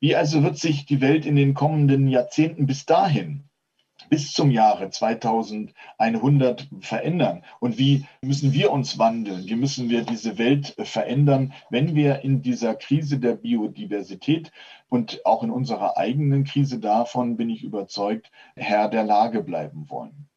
[0.00, 3.44] Wie also wird sich die Welt in den kommenden Jahrzehnten bis dahin
[4.08, 7.44] bis zum Jahre 2100 verändern?
[7.60, 9.46] Und wie müssen wir uns wandeln?
[9.46, 14.50] Wie müssen wir diese Welt verändern, wenn wir in dieser Krise der Biodiversität
[14.88, 20.28] und auch in unserer eigenen Krise davon, bin ich überzeugt, Herr der Lage bleiben wollen?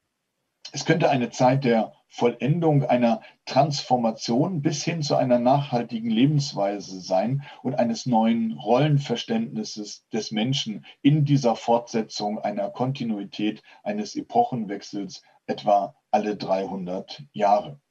[0.72, 7.44] Es könnte eine Zeit der Vollendung einer Transformation bis hin zu einer nachhaltigen Lebensweise sein
[7.62, 16.38] und eines neuen Rollenverständnisses des Menschen in dieser Fortsetzung einer Kontinuität eines Epochenwechsels etwa alle
[16.38, 17.82] 300 Jahre.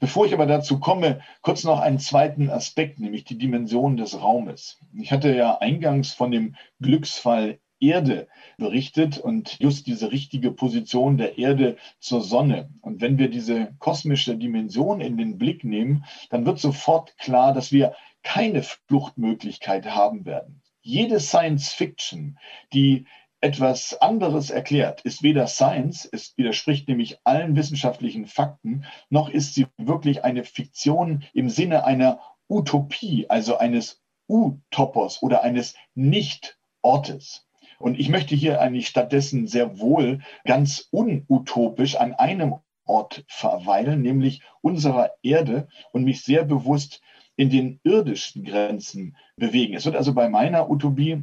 [0.00, 4.80] Bevor ich aber dazu komme, kurz noch einen zweiten Aspekt, nämlich die Dimension des Raumes.
[4.94, 11.38] Ich hatte ja eingangs von dem Glücksfall Erde berichtet und just diese richtige Position der
[11.38, 12.70] Erde zur Sonne.
[12.82, 17.72] Und wenn wir diese kosmische Dimension in den Blick nehmen, dann wird sofort klar, dass
[17.72, 20.62] wir keine Fluchtmöglichkeit haben werden.
[20.82, 22.38] Jede Science Fiction,
[22.72, 23.06] die
[23.40, 29.66] etwas anderes erklärt, ist weder Science, es widerspricht nämlich allen wissenschaftlichen Fakten, noch ist sie
[29.78, 37.46] wirklich eine Fiktion im Sinne einer Utopie, also eines Utopos oder eines Nicht-Ortes.
[37.80, 44.42] Und ich möchte hier eigentlich stattdessen sehr wohl ganz unutopisch an einem Ort verweilen, nämlich
[44.60, 47.00] unserer Erde und mich sehr bewusst
[47.36, 49.74] in den irdischen Grenzen bewegen.
[49.74, 51.22] Es wird also bei meiner Utopie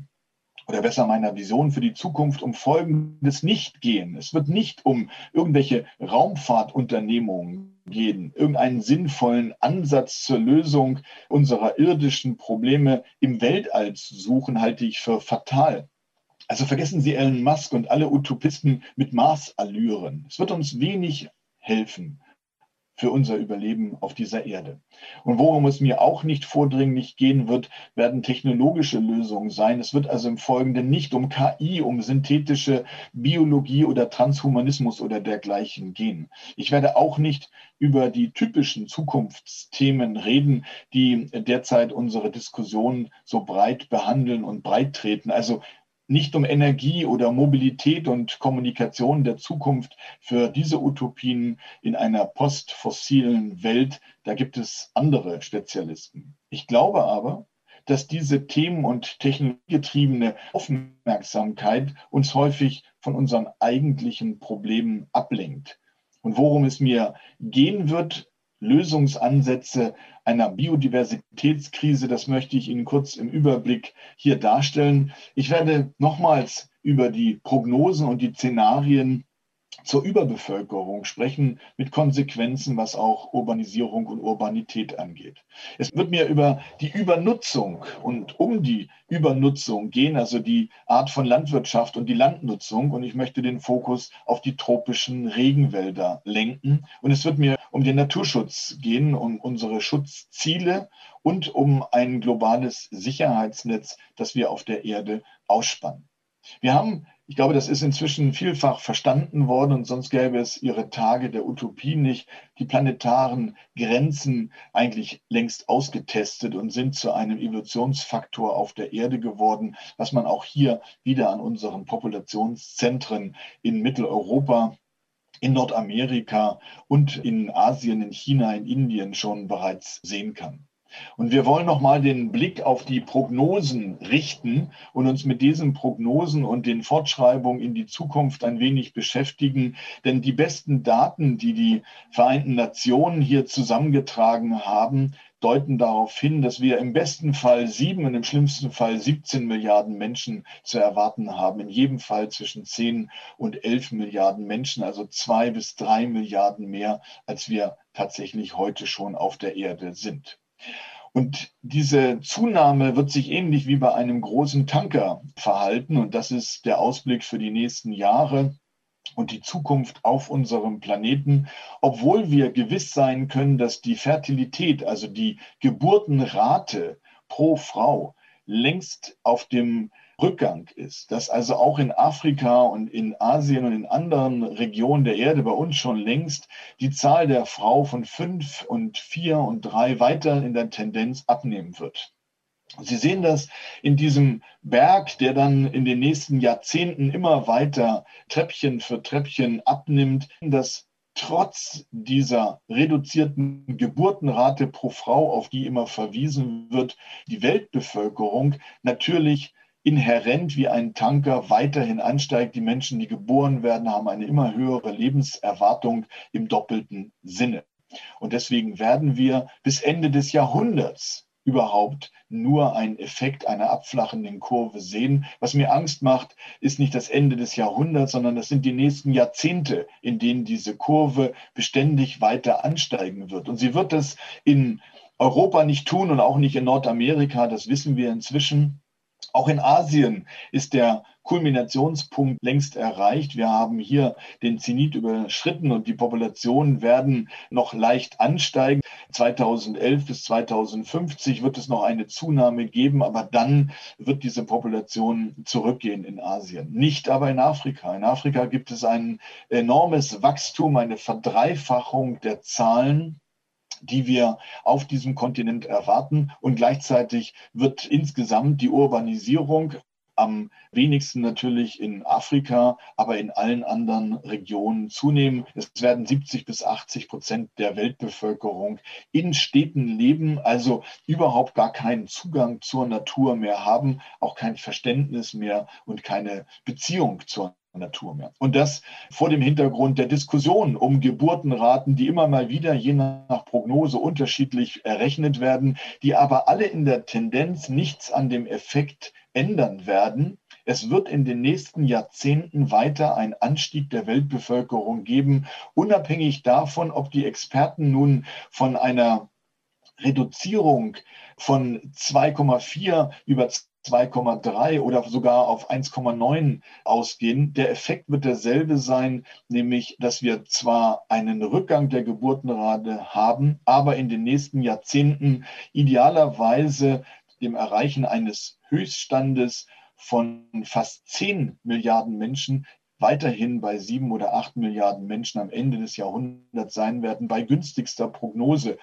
[0.65, 4.15] oder besser meiner Vision für die Zukunft um Folgendes nicht gehen.
[4.17, 13.03] Es wird nicht um irgendwelche Raumfahrtunternehmungen gehen, irgendeinen sinnvollen Ansatz zur Lösung unserer irdischen Probleme
[13.19, 15.87] im Weltall zu suchen, halte ich für fatal.
[16.47, 20.25] Also vergessen Sie Elon Musk und alle Utopisten mit Marsallüren.
[20.29, 21.29] Es wird uns wenig
[21.59, 22.21] helfen
[22.99, 24.81] für unser Überleben auf dieser Erde.
[25.23, 29.79] Und worum es mir auch nicht vordringlich gehen wird, werden technologische Lösungen sein.
[29.79, 35.93] Es wird also im Folgenden nicht um KI, um synthetische Biologie oder Transhumanismus oder dergleichen
[35.93, 36.29] gehen.
[36.55, 43.89] Ich werde auch nicht über die typischen Zukunftsthemen reden, die derzeit unsere Diskussion so breit
[43.89, 45.29] behandeln und breit treten.
[45.29, 45.61] Also
[46.07, 53.61] nicht um Energie oder Mobilität und Kommunikation der Zukunft für diese Utopien in einer postfossilen
[53.63, 53.99] Welt.
[54.23, 56.35] Da gibt es andere Spezialisten.
[56.49, 57.45] Ich glaube aber,
[57.85, 65.79] dass diese Themen und technologiegetriebene Aufmerksamkeit uns häufig von unseren eigentlichen Problemen ablenkt.
[66.21, 69.93] Und worum es mir gehen wird, Lösungsansätze
[70.25, 72.07] einer Biodiversitätskrise.
[72.07, 75.13] Das möchte ich Ihnen kurz im Überblick hier darstellen.
[75.35, 79.25] Ich werde nochmals über die Prognosen und die Szenarien
[79.83, 85.43] zur Überbevölkerung sprechen, mit Konsequenzen, was auch Urbanisierung und Urbanität angeht.
[85.77, 91.25] Es wird mir über die Übernutzung und um die Übernutzung gehen, also die Art von
[91.25, 92.91] Landwirtschaft und die Landnutzung.
[92.91, 96.85] Und ich möchte den Fokus auf die tropischen Regenwälder lenken.
[97.01, 100.89] Und es wird mir um den Naturschutz gehen, um unsere Schutzziele
[101.21, 106.07] und um ein globales Sicherheitsnetz, das wir auf der Erde ausspannen.
[106.61, 110.89] Wir haben Ich glaube, das ist inzwischen vielfach verstanden worden und sonst gäbe es ihre
[110.89, 112.29] Tage der Utopie nicht.
[112.57, 119.75] Die planetaren Grenzen eigentlich längst ausgetestet und sind zu einem Evolutionsfaktor auf der Erde geworden,
[119.97, 124.77] was man auch hier wieder an unseren Populationszentren in Mitteleuropa
[125.41, 130.65] in Nordamerika und in Asien, in China, in Indien schon bereits sehen kann.
[131.15, 136.43] Und wir wollen nochmal den Blick auf die Prognosen richten und uns mit diesen Prognosen
[136.43, 139.75] und den Fortschreibungen in die Zukunft ein wenig beschäftigen.
[140.05, 141.81] Denn die besten Daten, die die
[142.11, 148.15] Vereinten Nationen hier zusammengetragen haben, deuten darauf hin, dass wir im besten Fall sieben und
[148.15, 151.59] im schlimmsten Fall 17 Milliarden Menschen zu erwarten haben.
[151.59, 157.01] In jedem Fall zwischen 10 und 11 Milliarden Menschen, also zwei bis drei Milliarden mehr,
[157.25, 160.39] als wir tatsächlich heute schon auf der Erde sind.
[161.13, 165.97] Und diese Zunahme wird sich ähnlich wie bei einem großen Tanker verhalten.
[165.97, 168.55] Und das ist der Ausblick für die nächsten Jahre
[169.15, 171.47] und die Zukunft auf unserem Planeten,
[171.81, 179.45] obwohl wir gewiss sein können, dass die Fertilität, also die Geburtenrate pro Frau längst auf
[179.45, 185.03] dem Rückgang ist, dass also auch in Afrika und in Asien und in anderen Regionen
[185.03, 186.47] der Erde bei uns schon längst
[186.79, 191.77] die Zahl der Frau von fünf und vier und drei weiter in der Tendenz abnehmen
[191.79, 192.13] wird.
[192.81, 193.47] Sie sehen das
[193.81, 200.29] in diesem Berg, der dann in den nächsten Jahrzehnten immer weiter Treppchen für Treppchen abnimmt,
[200.41, 206.97] dass trotz dieser reduzierten Geburtenrate pro Frau, auf die immer verwiesen wird,
[207.27, 209.53] die Weltbevölkerung natürlich
[209.87, 212.55] inhärent wie ein Tanker weiterhin ansteigt.
[212.55, 217.63] Die Menschen, die geboren werden, haben eine immer höhere Lebenserwartung im doppelten Sinne.
[218.19, 224.81] Und deswegen werden wir bis Ende des Jahrhunderts überhaupt nur einen Effekt einer abflachenden Kurve
[224.81, 225.23] sehen.
[225.39, 229.13] Was mir Angst macht, ist nicht das Ende des Jahrhunderts, sondern das sind die nächsten
[229.13, 233.47] Jahrzehnte, in denen diese Kurve beständig weiter ansteigen wird.
[233.47, 234.81] Und sie wird das in
[235.17, 238.81] Europa nicht tun und auch nicht in Nordamerika, das wissen wir inzwischen.
[239.33, 243.35] Auch in Asien ist der Kulminationspunkt längst erreicht.
[243.35, 248.79] Wir haben hier den Zenit überschritten und die Populationen werden noch leicht ansteigen.
[249.11, 256.05] 2011 bis 2050 wird es noch eine Zunahme geben, aber dann wird diese Population zurückgehen
[256.05, 256.71] in Asien.
[256.71, 257.93] Nicht aber in Afrika.
[257.93, 259.19] In Afrika gibt es ein
[259.49, 263.19] enormes Wachstum, eine Verdreifachung der Zahlen
[263.81, 266.31] die wir auf diesem Kontinent erwarten.
[266.41, 269.75] Und gleichzeitig wird insgesamt die Urbanisierung
[270.17, 275.45] am wenigsten natürlich in Afrika, aber in allen anderen Regionen zunehmen.
[275.53, 278.79] Es werden 70 bis 80 Prozent der Weltbevölkerung
[279.11, 285.33] in Städten leben, also überhaupt gar keinen Zugang zur Natur mehr haben, auch kein Verständnis
[285.33, 288.33] mehr und keine Beziehung zur Natur mehr.
[288.39, 293.45] Und das vor dem Hintergrund der Diskussion um Geburtenraten, die immer mal wieder je nach
[293.45, 299.85] Prognose unterschiedlich errechnet werden, die aber alle in der Tendenz nichts an dem Effekt ändern
[299.85, 300.37] werden.
[300.65, 305.45] Es wird in den nächsten Jahrzehnten weiter einen Anstieg der Weltbevölkerung geben,
[305.75, 309.29] unabhängig davon, ob die Experten nun von einer
[309.99, 310.97] Reduzierung
[311.37, 313.47] von 2,4 über
[313.87, 317.53] 2,3 oder sogar auf 1,9 ausgehen.
[317.53, 323.95] Der Effekt wird derselbe sein, nämlich dass wir zwar einen Rückgang der Geburtenrate haben, aber
[323.95, 327.03] in den nächsten Jahrzehnten idealerweise
[327.41, 332.65] dem Erreichen eines Höchststandes von fast 10 Milliarden Menschen
[332.99, 338.07] weiterhin bei sieben oder acht Milliarden Menschen am Ende des Jahrhunderts sein werden, bei günstigster
[338.07, 338.77] Prognose.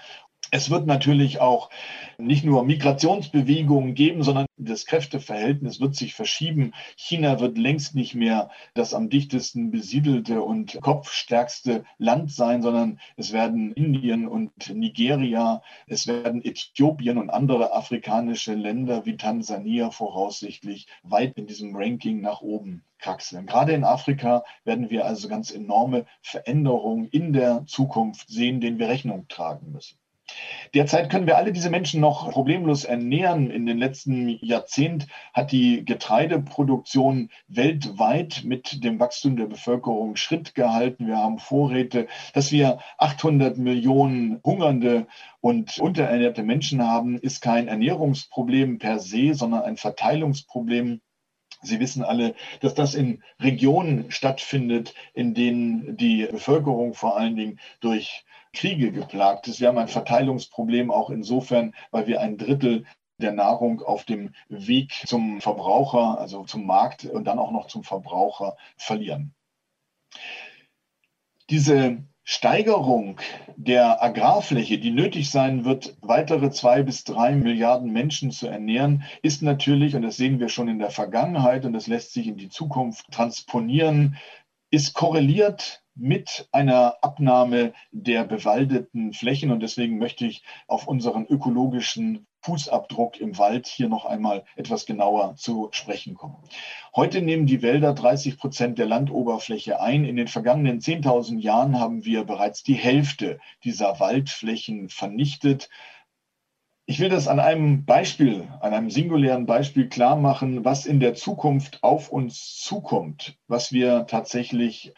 [0.51, 1.71] Es wird natürlich auch
[2.19, 6.73] nicht nur Migrationsbewegungen geben, sondern das Kräfteverhältnis wird sich verschieben.
[6.97, 13.33] China wird längst nicht mehr das am dichtesten besiedelte und kopfstärkste Land sein, sondern es
[13.33, 21.37] werden Indien und Nigeria, es werden Äthiopien und andere afrikanische Länder wie Tansania voraussichtlich weit
[21.37, 23.47] in diesem Ranking nach oben kraxeln.
[23.47, 28.89] Gerade in Afrika werden wir also ganz enorme Veränderungen in der Zukunft sehen, denen wir
[28.89, 29.99] Rechnung tragen müssen.
[30.73, 33.51] Derzeit können wir alle diese Menschen noch problemlos ernähren.
[33.51, 41.07] In den letzten Jahrzehnten hat die Getreideproduktion weltweit mit dem Wachstum der Bevölkerung Schritt gehalten.
[41.07, 45.07] Wir haben Vorräte, dass wir 800 Millionen hungernde
[45.41, 51.01] und unterernährte Menschen haben, ist kein Ernährungsproblem per se, sondern ein Verteilungsproblem.
[51.63, 57.61] Sie wissen alle, dass das in Regionen stattfindet, in denen die Bevölkerung vor allen Dingen
[57.81, 59.61] durch Kriege geplagt ist.
[59.61, 62.87] Wir haben ein Verteilungsproblem auch insofern, weil wir ein Drittel
[63.19, 67.85] der Nahrung auf dem Weg zum Verbraucher, also zum Markt und dann auch noch zum
[67.85, 69.35] Verbraucher verlieren.
[71.51, 73.21] Diese Steigerung
[73.57, 79.43] der Agrarfläche, die nötig sein wird, weitere zwei bis drei Milliarden Menschen zu ernähren, ist
[79.43, 82.49] natürlich, und das sehen wir schon in der Vergangenheit und das lässt sich in die
[82.49, 84.17] Zukunft transponieren,
[84.71, 89.51] ist korreliert mit einer Abnahme der bewaldeten Flächen.
[89.51, 95.35] Und deswegen möchte ich auf unseren ökologischen Fußabdruck im Wald hier noch einmal etwas genauer
[95.37, 96.37] zu sprechen kommen.
[96.95, 100.05] Heute nehmen die Wälder 30 Prozent der Landoberfläche ein.
[100.05, 105.71] In den vergangenen 10.000 Jahren haben wir bereits die Hälfte dieser Waldflächen vernichtet.
[106.87, 111.15] Ich will das an einem Beispiel, an einem singulären Beispiel klar machen, was in der
[111.15, 114.93] Zukunft auf uns zukommt, was wir tatsächlich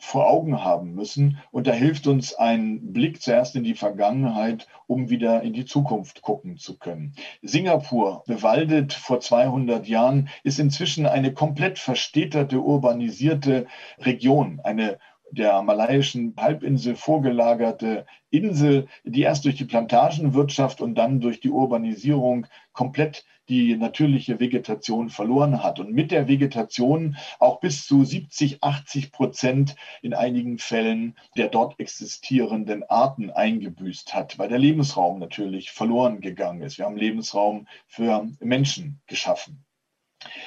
[0.00, 1.38] vor Augen haben müssen.
[1.52, 6.22] Und da hilft uns ein Blick zuerst in die Vergangenheit, um wieder in die Zukunft
[6.22, 7.14] gucken zu können.
[7.42, 13.66] Singapur, bewaldet vor 200 Jahren, ist inzwischen eine komplett verstädterte, urbanisierte
[13.98, 14.98] Region, eine
[15.32, 22.46] der malaiischen Halbinsel vorgelagerte Insel, die erst durch die Plantagenwirtschaft und dann durch die Urbanisierung
[22.72, 29.10] komplett die natürliche Vegetation verloren hat und mit der Vegetation auch bis zu 70, 80
[29.10, 36.20] Prozent in einigen Fällen der dort existierenden Arten eingebüßt hat, weil der Lebensraum natürlich verloren
[36.20, 36.78] gegangen ist.
[36.78, 39.64] Wir haben Lebensraum für Menschen geschaffen.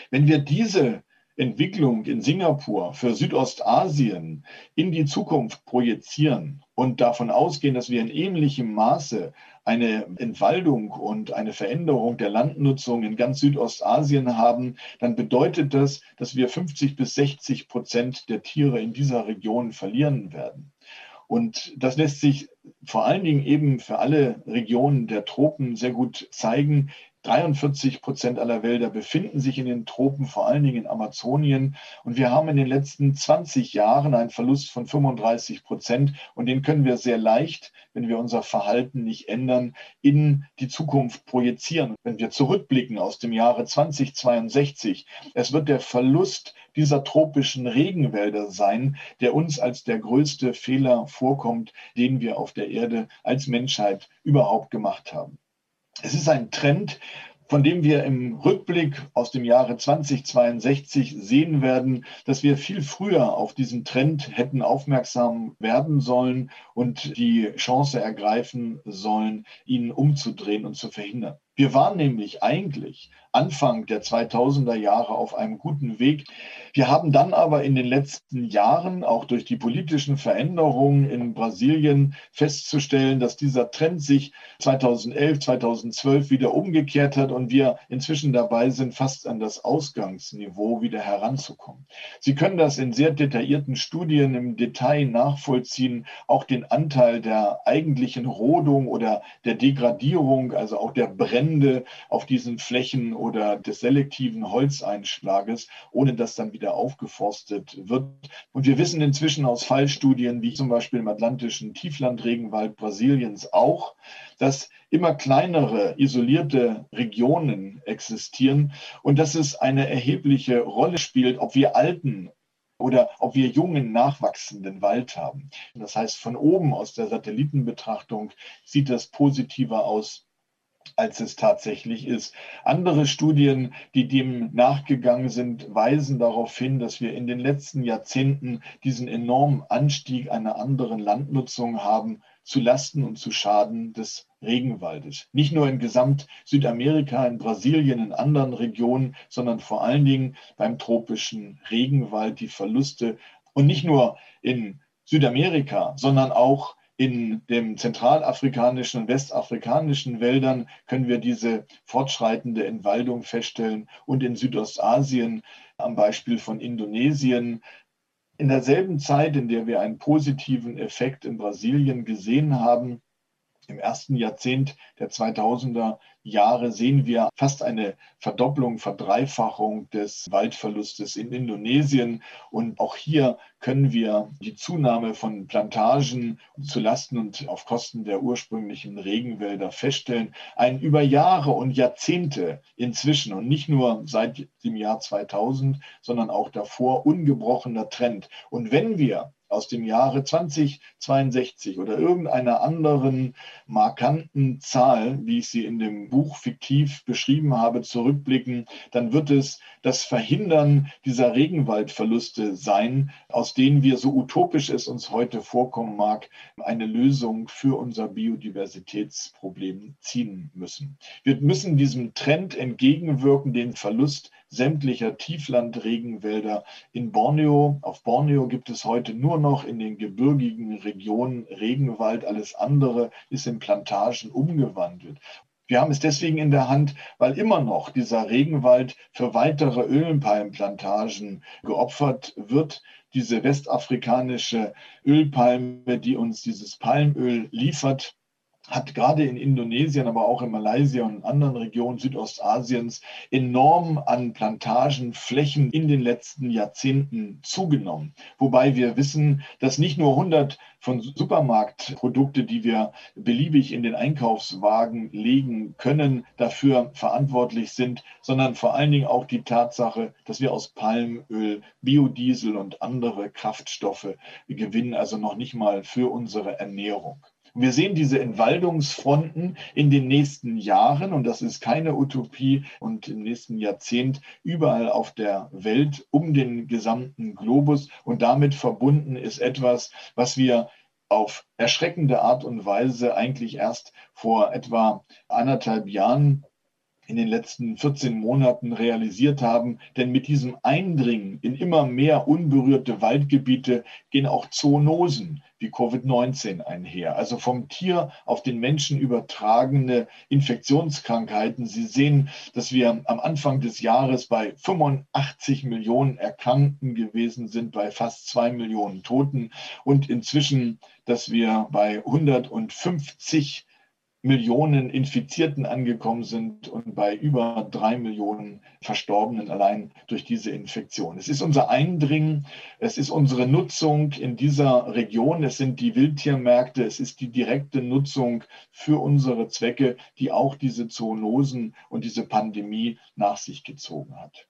[0.09, 1.03] Wenn wir diese
[1.35, 8.09] Entwicklung in Singapur für Südostasien in die Zukunft projizieren und davon ausgehen, dass wir in
[8.09, 9.33] ähnlichem Maße
[9.65, 16.35] eine Entwaldung und eine Veränderung der Landnutzung in ganz Südostasien haben, dann bedeutet das, dass
[16.35, 20.71] wir 50 bis 60 Prozent der Tiere in dieser Region verlieren werden.
[21.27, 22.49] Und das lässt sich
[22.85, 26.91] vor allen Dingen eben für alle Regionen der Tropen sehr gut zeigen,
[27.23, 31.77] 43 Prozent aller Wälder befinden sich in den Tropen, vor allen Dingen in Amazonien.
[32.03, 36.13] Und wir haben in den letzten 20 Jahren einen Verlust von 35 Prozent.
[36.35, 41.25] Und den können wir sehr leicht, wenn wir unser Verhalten nicht ändern, in die Zukunft
[41.25, 41.95] projizieren.
[42.03, 48.97] Wenn wir zurückblicken aus dem Jahre 2062, es wird der Verlust dieser tropischen Regenwälder sein,
[49.21, 54.71] der uns als der größte Fehler vorkommt, den wir auf der Erde als Menschheit überhaupt
[54.71, 55.37] gemacht haben.
[56.01, 56.99] Es ist ein Trend,
[57.49, 63.37] von dem wir im Rückblick aus dem Jahre 2062 sehen werden, dass wir viel früher
[63.37, 70.75] auf diesen Trend hätten aufmerksam werden sollen und die Chance ergreifen sollen, ihn umzudrehen und
[70.75, 71.37] zu verhindern.
[71.55, 76.25] Wir waren nämlich eigentlich Anfang der 2000er Jahre auf einem guten Weg.
[76.73, 82.15] Wir haben dann aber in den letzten Jahren, auch durch die politischen Veränderungen in Brasilien,
[82.31, 88.93] festzustellen, dass dieser Trend sich 2011, 2012 wieder umgekehrt hat und wir inzwischen dabei sind,
[88.93, 91.87] fast an das Ausgangsniveau wieder heranzukommen.
[92.19, 98.25] Sie können das in sehr detaillierten Studien im Detail nachvollziehen, auch den Anteil der eigentlichen
[98.25, 105.69] Rodung oder der Degradierung, also auch der Brände auf diesen Flächen oder des selektiven Holzeinschlages,
[105.91, 108.09] ohne dass dann wieder aufgeforstet wird.
[108.51, 113.95] Und wir wissen inzwischen aus Fallstudien, wie zum Beispiel im atlantischen Tieflandregenwald Brasiliens auch,
[114.39, 121.77] dass immer kleinere isolierte Regionen existieren und dass es eine erhebliche Rolle spielt, ob wir
[121.77, 122.29] alten
[122.77, 125.49] oder ob wir jungen, nachwachsenden Wald haben.
[125.75, 128.31] Das heißt, von oben aus der Satellitenbetrachtung
[128.65, 130.27] sieht das positiver aus
[130.95, 132.35] als es tatsächlich ist.
[132.63, 138.61] Andere Studien, die dem nachgegangen sind, weisen darauf hin, dass wir in den letzten Jahrzehnten
[138.83, 145.29] diesen enormen Anstieg einer anderen Landnutzung haben, zu Lasten und zu Schaden des Regenwaldes.
[145.31, 150.77] Nicht nur in Gesamt Südamerika, in Brasilien, in anderen Regionen, sondern vor allen Dingen beim
[150.77, 153.17] tropischen Regenwald die Verluste
[153.53, 161.17] und nicht nur in Südamerika, sondern auch in den zentralafrikanischen und westafrikanischen Wäldern können wir
[161.17, 165.41] diese fortschreitende Entwaldung feststellen und in Südostasien
[165.77, 167.63] am Beispiel von Indonesien.
[168.37, 173.01] In derselben Zeit, in der wir einen positiven Effekt in Brasilien gesehen haben,
[173.67, 181.33] im ersten Jahrzehnt der 2000er Jahre sehen wir fast eine Verdopplung, Verdreifachung des Waldverlustes in
[181.33, 182.23] Indonesien.
[182.49, 188.23] Und auch hier können wir die Zunahme von Plantagen zu Lasten und auf Kosten der
[188.23, 190.33] ursprünglichen Regenwälder feststellen.
[190.55, 196.49] Ein über Jahre und Jahrzehnte inzwischen und nicht nur seit dem Jahr 2000, sondern auch
[196.49, 198.29] davor ungebrochener Trend.
[198.49, 203.35] Und wenn wir aus dem Jahre 2062 oder irgendeiner anderen
[203.67, 209.59] markanten Zahl, wie ich sie in dem Buch fiktiv beschrieben habe, zurückblicken, dann wird es
[209.81, 216.29] das Verhindern dieser Regenwaldverluste sein, aus denen wir, so utopisch es uns heute vorkommen mag,
[216.57, 220.97] eine Lösung für unser Biodiversitätsproblem ziehen müssen.
[221.23, 227.79] Wir müssen diesem Trend entgegenwirken, den Verlust sämtlicher Tieflandregenwälder in Borneo.
[227.81, 232.25] Auf Borneo gibt es heute nur noch in den gebirgigen Regionen Regenwald.
[232.25, 235.19] Alles andere ist in Plantagen umgewandelt.
[235.67, 241.43] Wir haben es deswegen in der Hand, weil immer noch dieser Regenwald für weitere Ölpalmplantagen
[241.63, 242.83] geopfert wird.
[243.13, 244.73] Diese westafrikanische
[245.05, 248.15] Ölpalme, die uns dieses Palmöl liefert,
[248.69, 255.69] hat gerade in Indonesien, aber auch in Malaysia und anderen Regionen Südostasiens enorm an Plantagenflächen
[255.71, 258.13] in den letzten Jahrzehnten zugenommen.
[258.37, 265.11] Wobei wir wissen, dass nicht nur 100 von Supermarktprodukte, die wir beliebig in den Einkaufswagen
[265.11, 270.69] legen können, dafür verantwortlich sind, sondern vor allen Dingen auch die Tatsache, dass wir aus
[270.69, 274.15] Palmöl Biodiesel und andere Kraftstoffe
[274.47, 277.23] gewinnen, also noch nicht mal für unsere Ernährung.
[277.55, 283.21] Wir sehen diese Entwaldungsfronten in den nächsten Jahren, und das ist keine Utopie, und im
[283.21, 287.89] nächsten Jahrzehnt überall auf der Welt, um den gesamten Globus.
[288.03, 290.69] Und damit verbunden ist etwas, was wir
[291.09, 296.45] auf erschreckende Art und Weise eigentlich erst vor etwa anderthalb Jahren
[297.07, 299.79] in den letzten 14 Monaten realisiert haben.
[299.97, 307.15] Denn mit diesem Eindringen in immer mehr unberührte Waldgebiete gehen auch Zoonosen wie Covid-19 einher.
[307.15, 311.65] Also vom Tier auf den Menschen übertragene Infektionskrankheiten.
[311.65, 317.91] Sie sehen, dass wir am Anfang des Jahres bei 85 Millionen Erkrankten gewesen sind, bei
[317.91, 319.51] fast zwei Millionen Toten
[319.85, 323.65] und inzwischen, dass wir bei 150
[324.25, 331.17] Millionen Infizierten angekommen sind und bei über drei Millionen Verstorbenen allein durch diese Infektion.
[331.17, 332.47] Es ist unser Eindringen,
[332.79, 337.81] es ist unsere Nutzung in dieser Region, es sind die Wildtiermärkte, es ist die direkte
[337.81, 344.47] Nutzung für unsere Zwecke, die auch diese Zoonosen und diese Pandemie nach sich gezogen hat.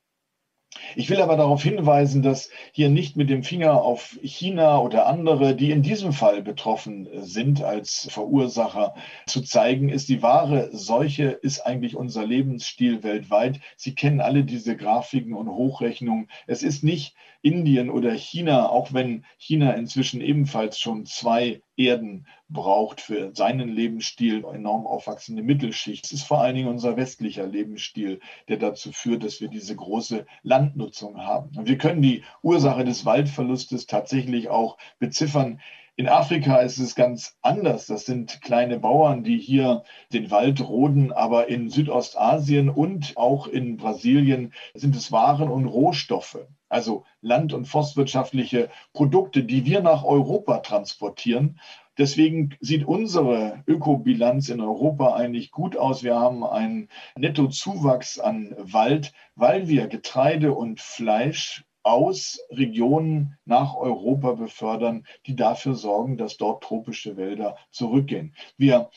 [0.96, 5.56] Ich will aber darauf hinweisen, dass hier nicht mit dem Finger auf China oder andere,
[5.56, 8.96] die in diesem Fall betroffen sind als Verursacher,
[9.26, 10.10] zu zeigen ist.
[10.10, 13.60] Die wahre Seuche ist eigentlich unser Lebensstil weltweit.
[13.76, 16.30] Sie kennen alle diese Grafiken und Hochrechnungen.
[16.48, 23.02] Es ist nicht Indien oder China, auch wenn China inzwischen ebenfalls schon zwei Erden braucht
[23.02, 26.06] für seinen Lebensstil, enorm aufwachsende Mittelschicht.
[26.06, 30.26] Es ist vor allen Dingen unser westlicher Lebensstil, der dazu führt, dass wir diese große
[30.44, 31.58] Landnutzung haben.
[31.58, 35.62] Und wir können die Ursache des Waldverlustes tatsächlich auch beziffern.
[35.96, 37.86] In Afrika ist es ganz anders.
[37.88, 43.78] Das sind kleine Bauern, die hier den Wald roden, aber in Südostasien und auch in
[43.78, 50.58] Brasilien sind es Waren und Rohstoffe also land- und forstwirtschaftliche Produkte, die wir nach Europa
[50.60, 51.60] transportieren.
[51.98, 56.04] Deswegen sieht unsere Ökobilanz in Europa eigentlich gut aus.
[56.04, 64.34] Wir haben einen Nettozuwachs an Wald, weil wir Getreide und Fleisch aus Regionen nach Europa
[64.34, 68.34] befördern, die dafür sorgen, dass dort tropische Wälder zurückgehen.
[68.58, 68.90] Wir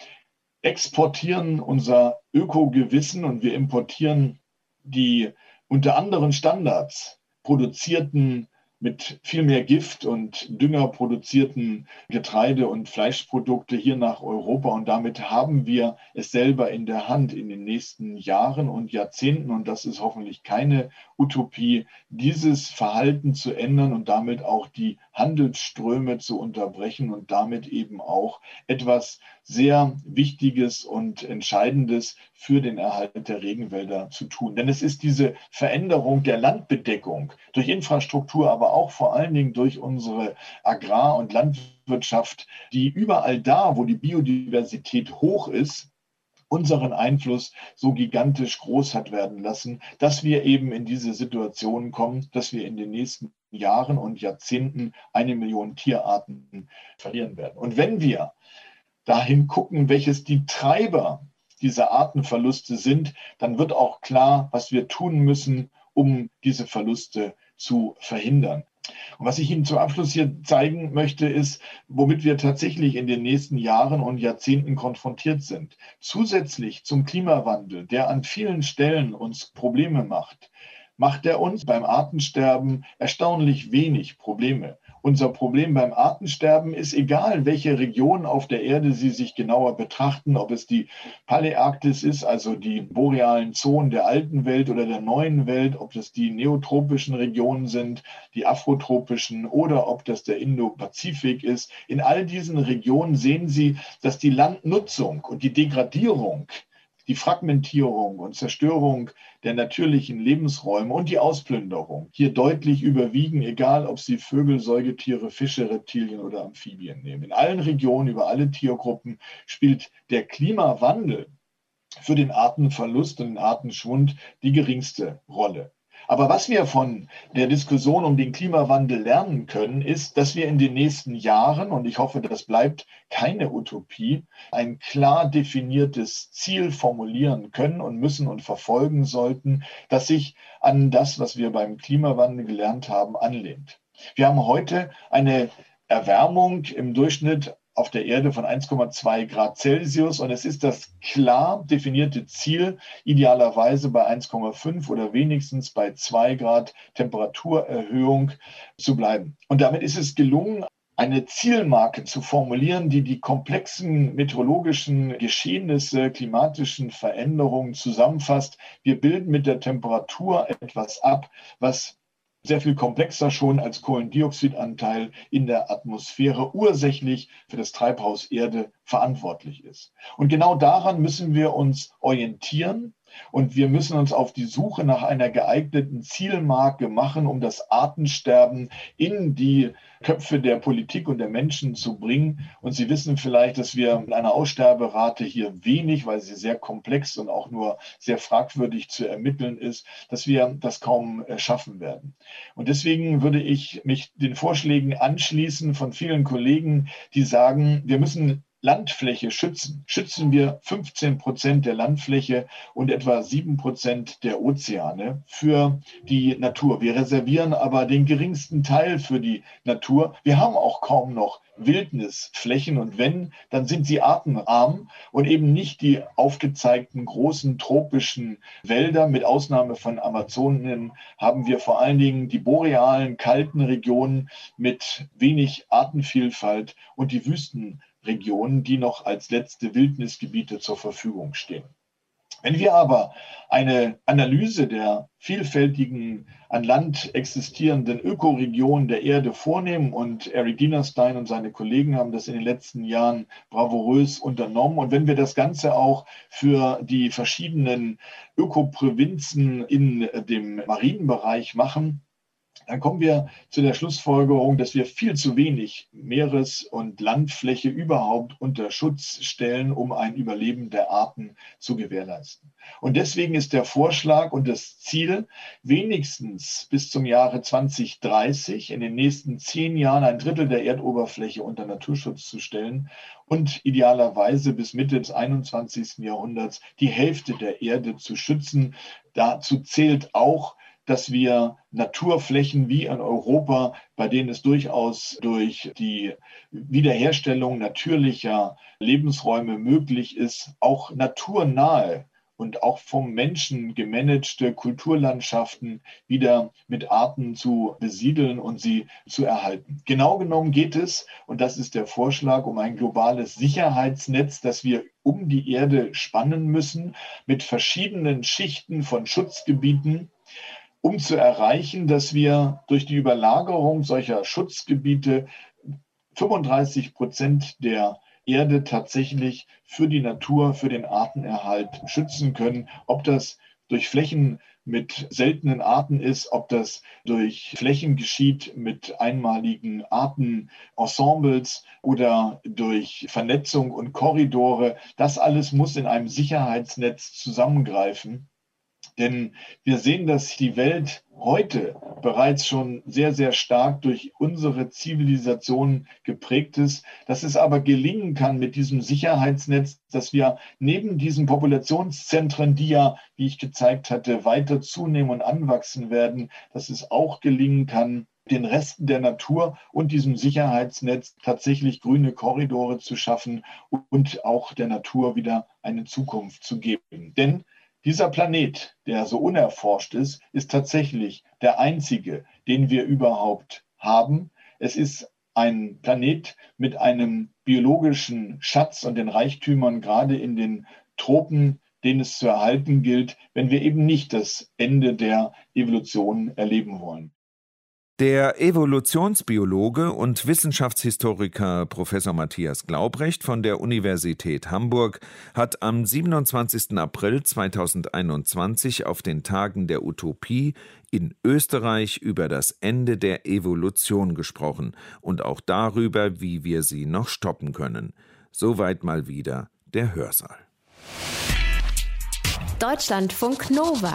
[0.62, 4.41] exportieren unser Ökogewissen und wir importieren
[4.85, 5.33] die
[5.68, 8.49] unter anderen Standards produzierten
[8.80, 14.70] mit viel mehr Gift und Dünger produzierten Getreide- und Fleischprodukte hier nach Europa.
[14.70, 19.53] Und damit haben wir es selber in der Hand in den nächsten Jahren und Jahrzehnten.
[19.53, 26.18] Und das ist hoffentlich keine Utopie, dieses Verhalten zu ändern und damit auch die Handelsströme
[26.18, 33.42] zu unterbrechen und damit eben auch etwas sehr Wichtiges und Entscheidendes für den Erhalt der
[33.42, 34.57] Regenwälder zu tun.
[34.57, 39.78] Denn es ist diese Veränderung der Landbedeckung durch Infrastruktur, aber auch vor allen Dingen durch
[39.78, 40.34] unsere
[40.64, 45.92] Agrar- und Landwirtschaft, die überall da, wo die Biodiversität hoch ist,
[46.49, 52.28] unseren Einfluss so gigantisch groß hat werden lassen, dass wir eben in diese Situation kommen,
[52.32, 56.68] dass wir in den nächsten Jahren und Jahrzehnten eine Million Tierarten
[56.99, 57.57] verlieren werden.
[57.57, 58.32] Und wenn wir
[59.07, 61.26] dahin gucken, welches die Treiber
[61.62, 67.96] dieser Artenverluste sind, dann wird auch klar, was wir tun müssen, um diese Verluste zu
[67.98, 68.64] verhindern.
[69.18, 73.22] Und was ich Ihnen zum Abschluss hier zeigen möchte, ist, womit wir tatsächlich in den
[73.22, 75.76] nächsten Jahren und Jahrzehnten konfrontiert sind.
[75.98, 80.50] Zusätzlich zum Klimawandel, der an vielen Stellen uns Probleme macht,
[80.96, 84.78] macht er uns beim Artensterben erstaunlich wenig Probleme.
[85.07, 90.36] Unser Problem beim Artensterben ist, egal welche Region auf der Erde Sie sich genauer betrachten,
[90.36, 90.88] ob es die
[91.26, 96.11] Paläarktis ist, also die borealen Zonen der alten Welt oder der neuen Welt, ob das
[96.11, 98.02] die neotropischen Regionen sind,
[98.34, 101.70] die afrotropischen oder ob das der Indo-Pazifik ist.
[101.86, 106.48] In all diesen Regionen sehen Sie, dass die Landnutzung und die Degradierung
[107.09, 109.11] die Fragmentierung und Zerstörung
[109.44, 115.70] der natürlichen Lebensräume und die Ausplünderung hier deutlich überwiegen, egal ob Sie Vögel, Säugetiere, Fische,
[115.70, 117.24] Reptilien oder Amphibien nehmen.
[117.24, 121.28] In allen Regionen, über alle Tiergruppen spielt der Klimawandel
[122.00, 125.72] für den Artenverlust und den Artenschwund die geringste Rolle.
[126.09, 130.59] Aber was wir von der Diskussion um den Klimawandel lernen können, ist, dass wir in
[130.59, 137.51] den nächsten Jahren, und ich hoffe, das bleibt keine Utopie, ein klar definiertes Ziel formulieren
[137.51, 142.88] können und müssen und verfolgen sollten, das sich an das, was wir beim Klimawandel gelernt
[142.88, 143.80] haben, anlehnt.
[144.14, 145.51] Wir haben heute eine
[145.88, 151.62] Erwärmung im Durchschnitt auf der Erde von 1,2 Grad Celsius und es ist das klar
[151.64, 158.33] definierte Ziel, idealerweise bei 1,5 oder wenigstens bei 2 Grad Temperaturerhöhung
[158.79, 159.37] zu bleiben.
[159.49, 160.64] Und damit ist es gelungen,
[160.97, 168.57] eine Zielmarke zu formulieren, die die komplexen meteorologischen Geschehnisse, klimatischen Veränderungen zusammenfasst.
[168.83, 171.99] Wir bilden mit der Temperatur etwas ab, was
[172.47, 179.64] sehr viel komplexer schon als Kohlendioxidanteil in der Atmosphäre ursächlich für das Treibhaus Erde verantwortlich
[179.64, 179.92] ist.
[180.16, 182.94] Und genau daran müssen wir uns orientieren
[183.30, 188.70] und wir müssen uns auf die Suche nach einer geeigneten Zielmarke machen, um das Artensterben
[188.96, 192.48] in die Köpfe der Politik und der Menschen zu bringen.
[192.60, 197.16] Und Sie wissen vielleicht, dass wir mit einer Aussterberate hier wenig, weil sie sehr komplex
[197.16, 202.14] und auch nur sehr fragwürdig zu ermitteln ist, dass wir das kaum schaffen werden.
[202.54, 208.44] Und deswegen würde ich mich den Vorschlägen anschließen von vielen Kollegen, die sagen, wir müssen
[208.66, 215.78] Landfläche schützen, schützen wir 15 Prozent der Landfläche und etwa 7 Prozent der Ozeane für
[216.02, 216.80] die Natur.
[216.80, 220.16] Wir reservieren aber den geringsten Teil für die Natur.
[220.24, 225.80] Wir haben auch kaum noch Wildnisflächen und wenn, dann sind sie artenarm und eben nicht
[225.80, 229.06] die aufgezeigten großen tropischen Wälder.
[229.06, 235.66] Mit Ausnahme von Amazonen haben wir vor allen Dingen die borealen, kalten Regionen mit wenig
[235.68, 241.64] Artenvielfalt und die Wüsten Regionen, die noch als letzte Wildnisgebiete zur Verfügung stehen.
[242.42, 243.12] Wenn wir aber
[243.48, 251.26] eine Analyse der vielfältigen an Land existierenden Ökoregionen der Erde vornehmen und Eric Dienerstein und
[251.26, 255.74] seine Kollegen haben das in den letzten Jahren bravourös unternommen und wenn wir das Ganze
[255.74, 257.98] auch für die verschiedenen
[258.36, 262.05] Ökoprovinzen in dem Marienbereich machen,
[262.66, 268.34] dann kommen wir zu der Schlussfolgerung, dass wir viel zu wenig Meeres- und Landfläche überhaupt
[268.40, 272.52] unter Schutz stellen, um ein Überleben der Arten zu gewährleisten.
[272.80, 275.28] Und deswegen ist der Vorschlag und das Ziel,
[275.62, 281.66] wenigstens bis zum Jahre 2030 in den nächsten zehn Jahren ein Drittel der Erdoberfläche unter
[281.66, 282.90] Naturschutz zu stellen
[283.26, 285.98] und idealerweise bis Mitte des 21.
[285.98, 288.74] Jahrhunderts die Hälfte der Erde zu schützen.
[289.14, 290.56] Dazu zählt auch
[290.87, 296.14] dass wir Naturflächen wie in Europa, bei denen es durchaus durch die
[296.51, 302.07] Wiederherstellung natürlicher Lebensräume möglich ist, auch naturnahe
[302.37, 309.80] und auch vom Menschen gemanagte Kulturlandschaften wieder mit Arten zu besiedeln und sie zu erhalten.
[309.87, 314.84] Genau genommen geht es, und das ist der Vorschlag, um ein globales Sicherheitsnetz, das wir
[315.03, 316.95] um die Erde spannen müssen,
[317.26, 320.11] mit verschiedenen Schichten von Schutzgebieten,
[320.87, 325.26] um zu erreichen, dass wir durch die Überlagerung solcher Schutzgebiete
[326.14, 332.68] 35 Prozent der Erde tatsächlich für die Natur, für den Artenerhalt schützen können.
[332.87, 339.84] Ob das durch Flächen mit seltenen Arten ist, ob das durch Flächen geschieht mit einmaligen
[339.87, 344.76] Artenensembles oder durch Vernetzung und Korridore.
[344.97, 348.28] Das alles muss in einem Sicherheitsnetz zusammengreifen.
[348.99, 355.86] Denn wir sehen, dass die Welt heute bereits schon sehr, sehr stark durch unsere Zivilisation
[356.03, 362.55] geprägt ist, dass es aber gelingen kann mit diesem Sicherheitsnetz, dass wir neben diesen Populationszentren,
[362.55, 367.66] die ja, wie ich gezeigt hatte, weiter zunehmen und anwachsen werden, dass es auch gelingen
[367.66, 373.44] kann, den Resten der Natur und diesem Sicherheitsnetz tatsächlich grüne Korridore zu schaffen
[373.90, 377.14] und auch der Natur wieder eine Zukunft zu geben.
[377.16, 377.44] Denn
[377.85, 384.31] dieser Planet, der so unerforscht ist, ist tatsächlich der einzige, den wir überhaupt haben.
[384.59, 390.66] Es ist ein Planet mit einem biologischen Schatz und den Reichtümern gerade in den
[390.97, 396.81] Tropen, den es zu erhalten gilt, wenn wir eben nicht das Ende der Evolution erleben
[396.81, 397.12] wollen.
[397.99, 405.01] Der Evolutionsbiologe und Wissenschaftshistoriker Professor Matthias Glaubrecht von der Universität Hamburg
[405.32, 406.76] hat am 27.
[406.76, 410.53] April 2021 auf den Tagen der Utopie
[410.90, 417.09] in Österreich über das Ende der Evolution gesprochen und auch darüber, wie wir sie noch
[417.09, 417.94] stoppen können.
[418.30, 420.36] Soweit mal wieder der Hörsaal.
[422.59, 423.94] Deutschlandfunk Nova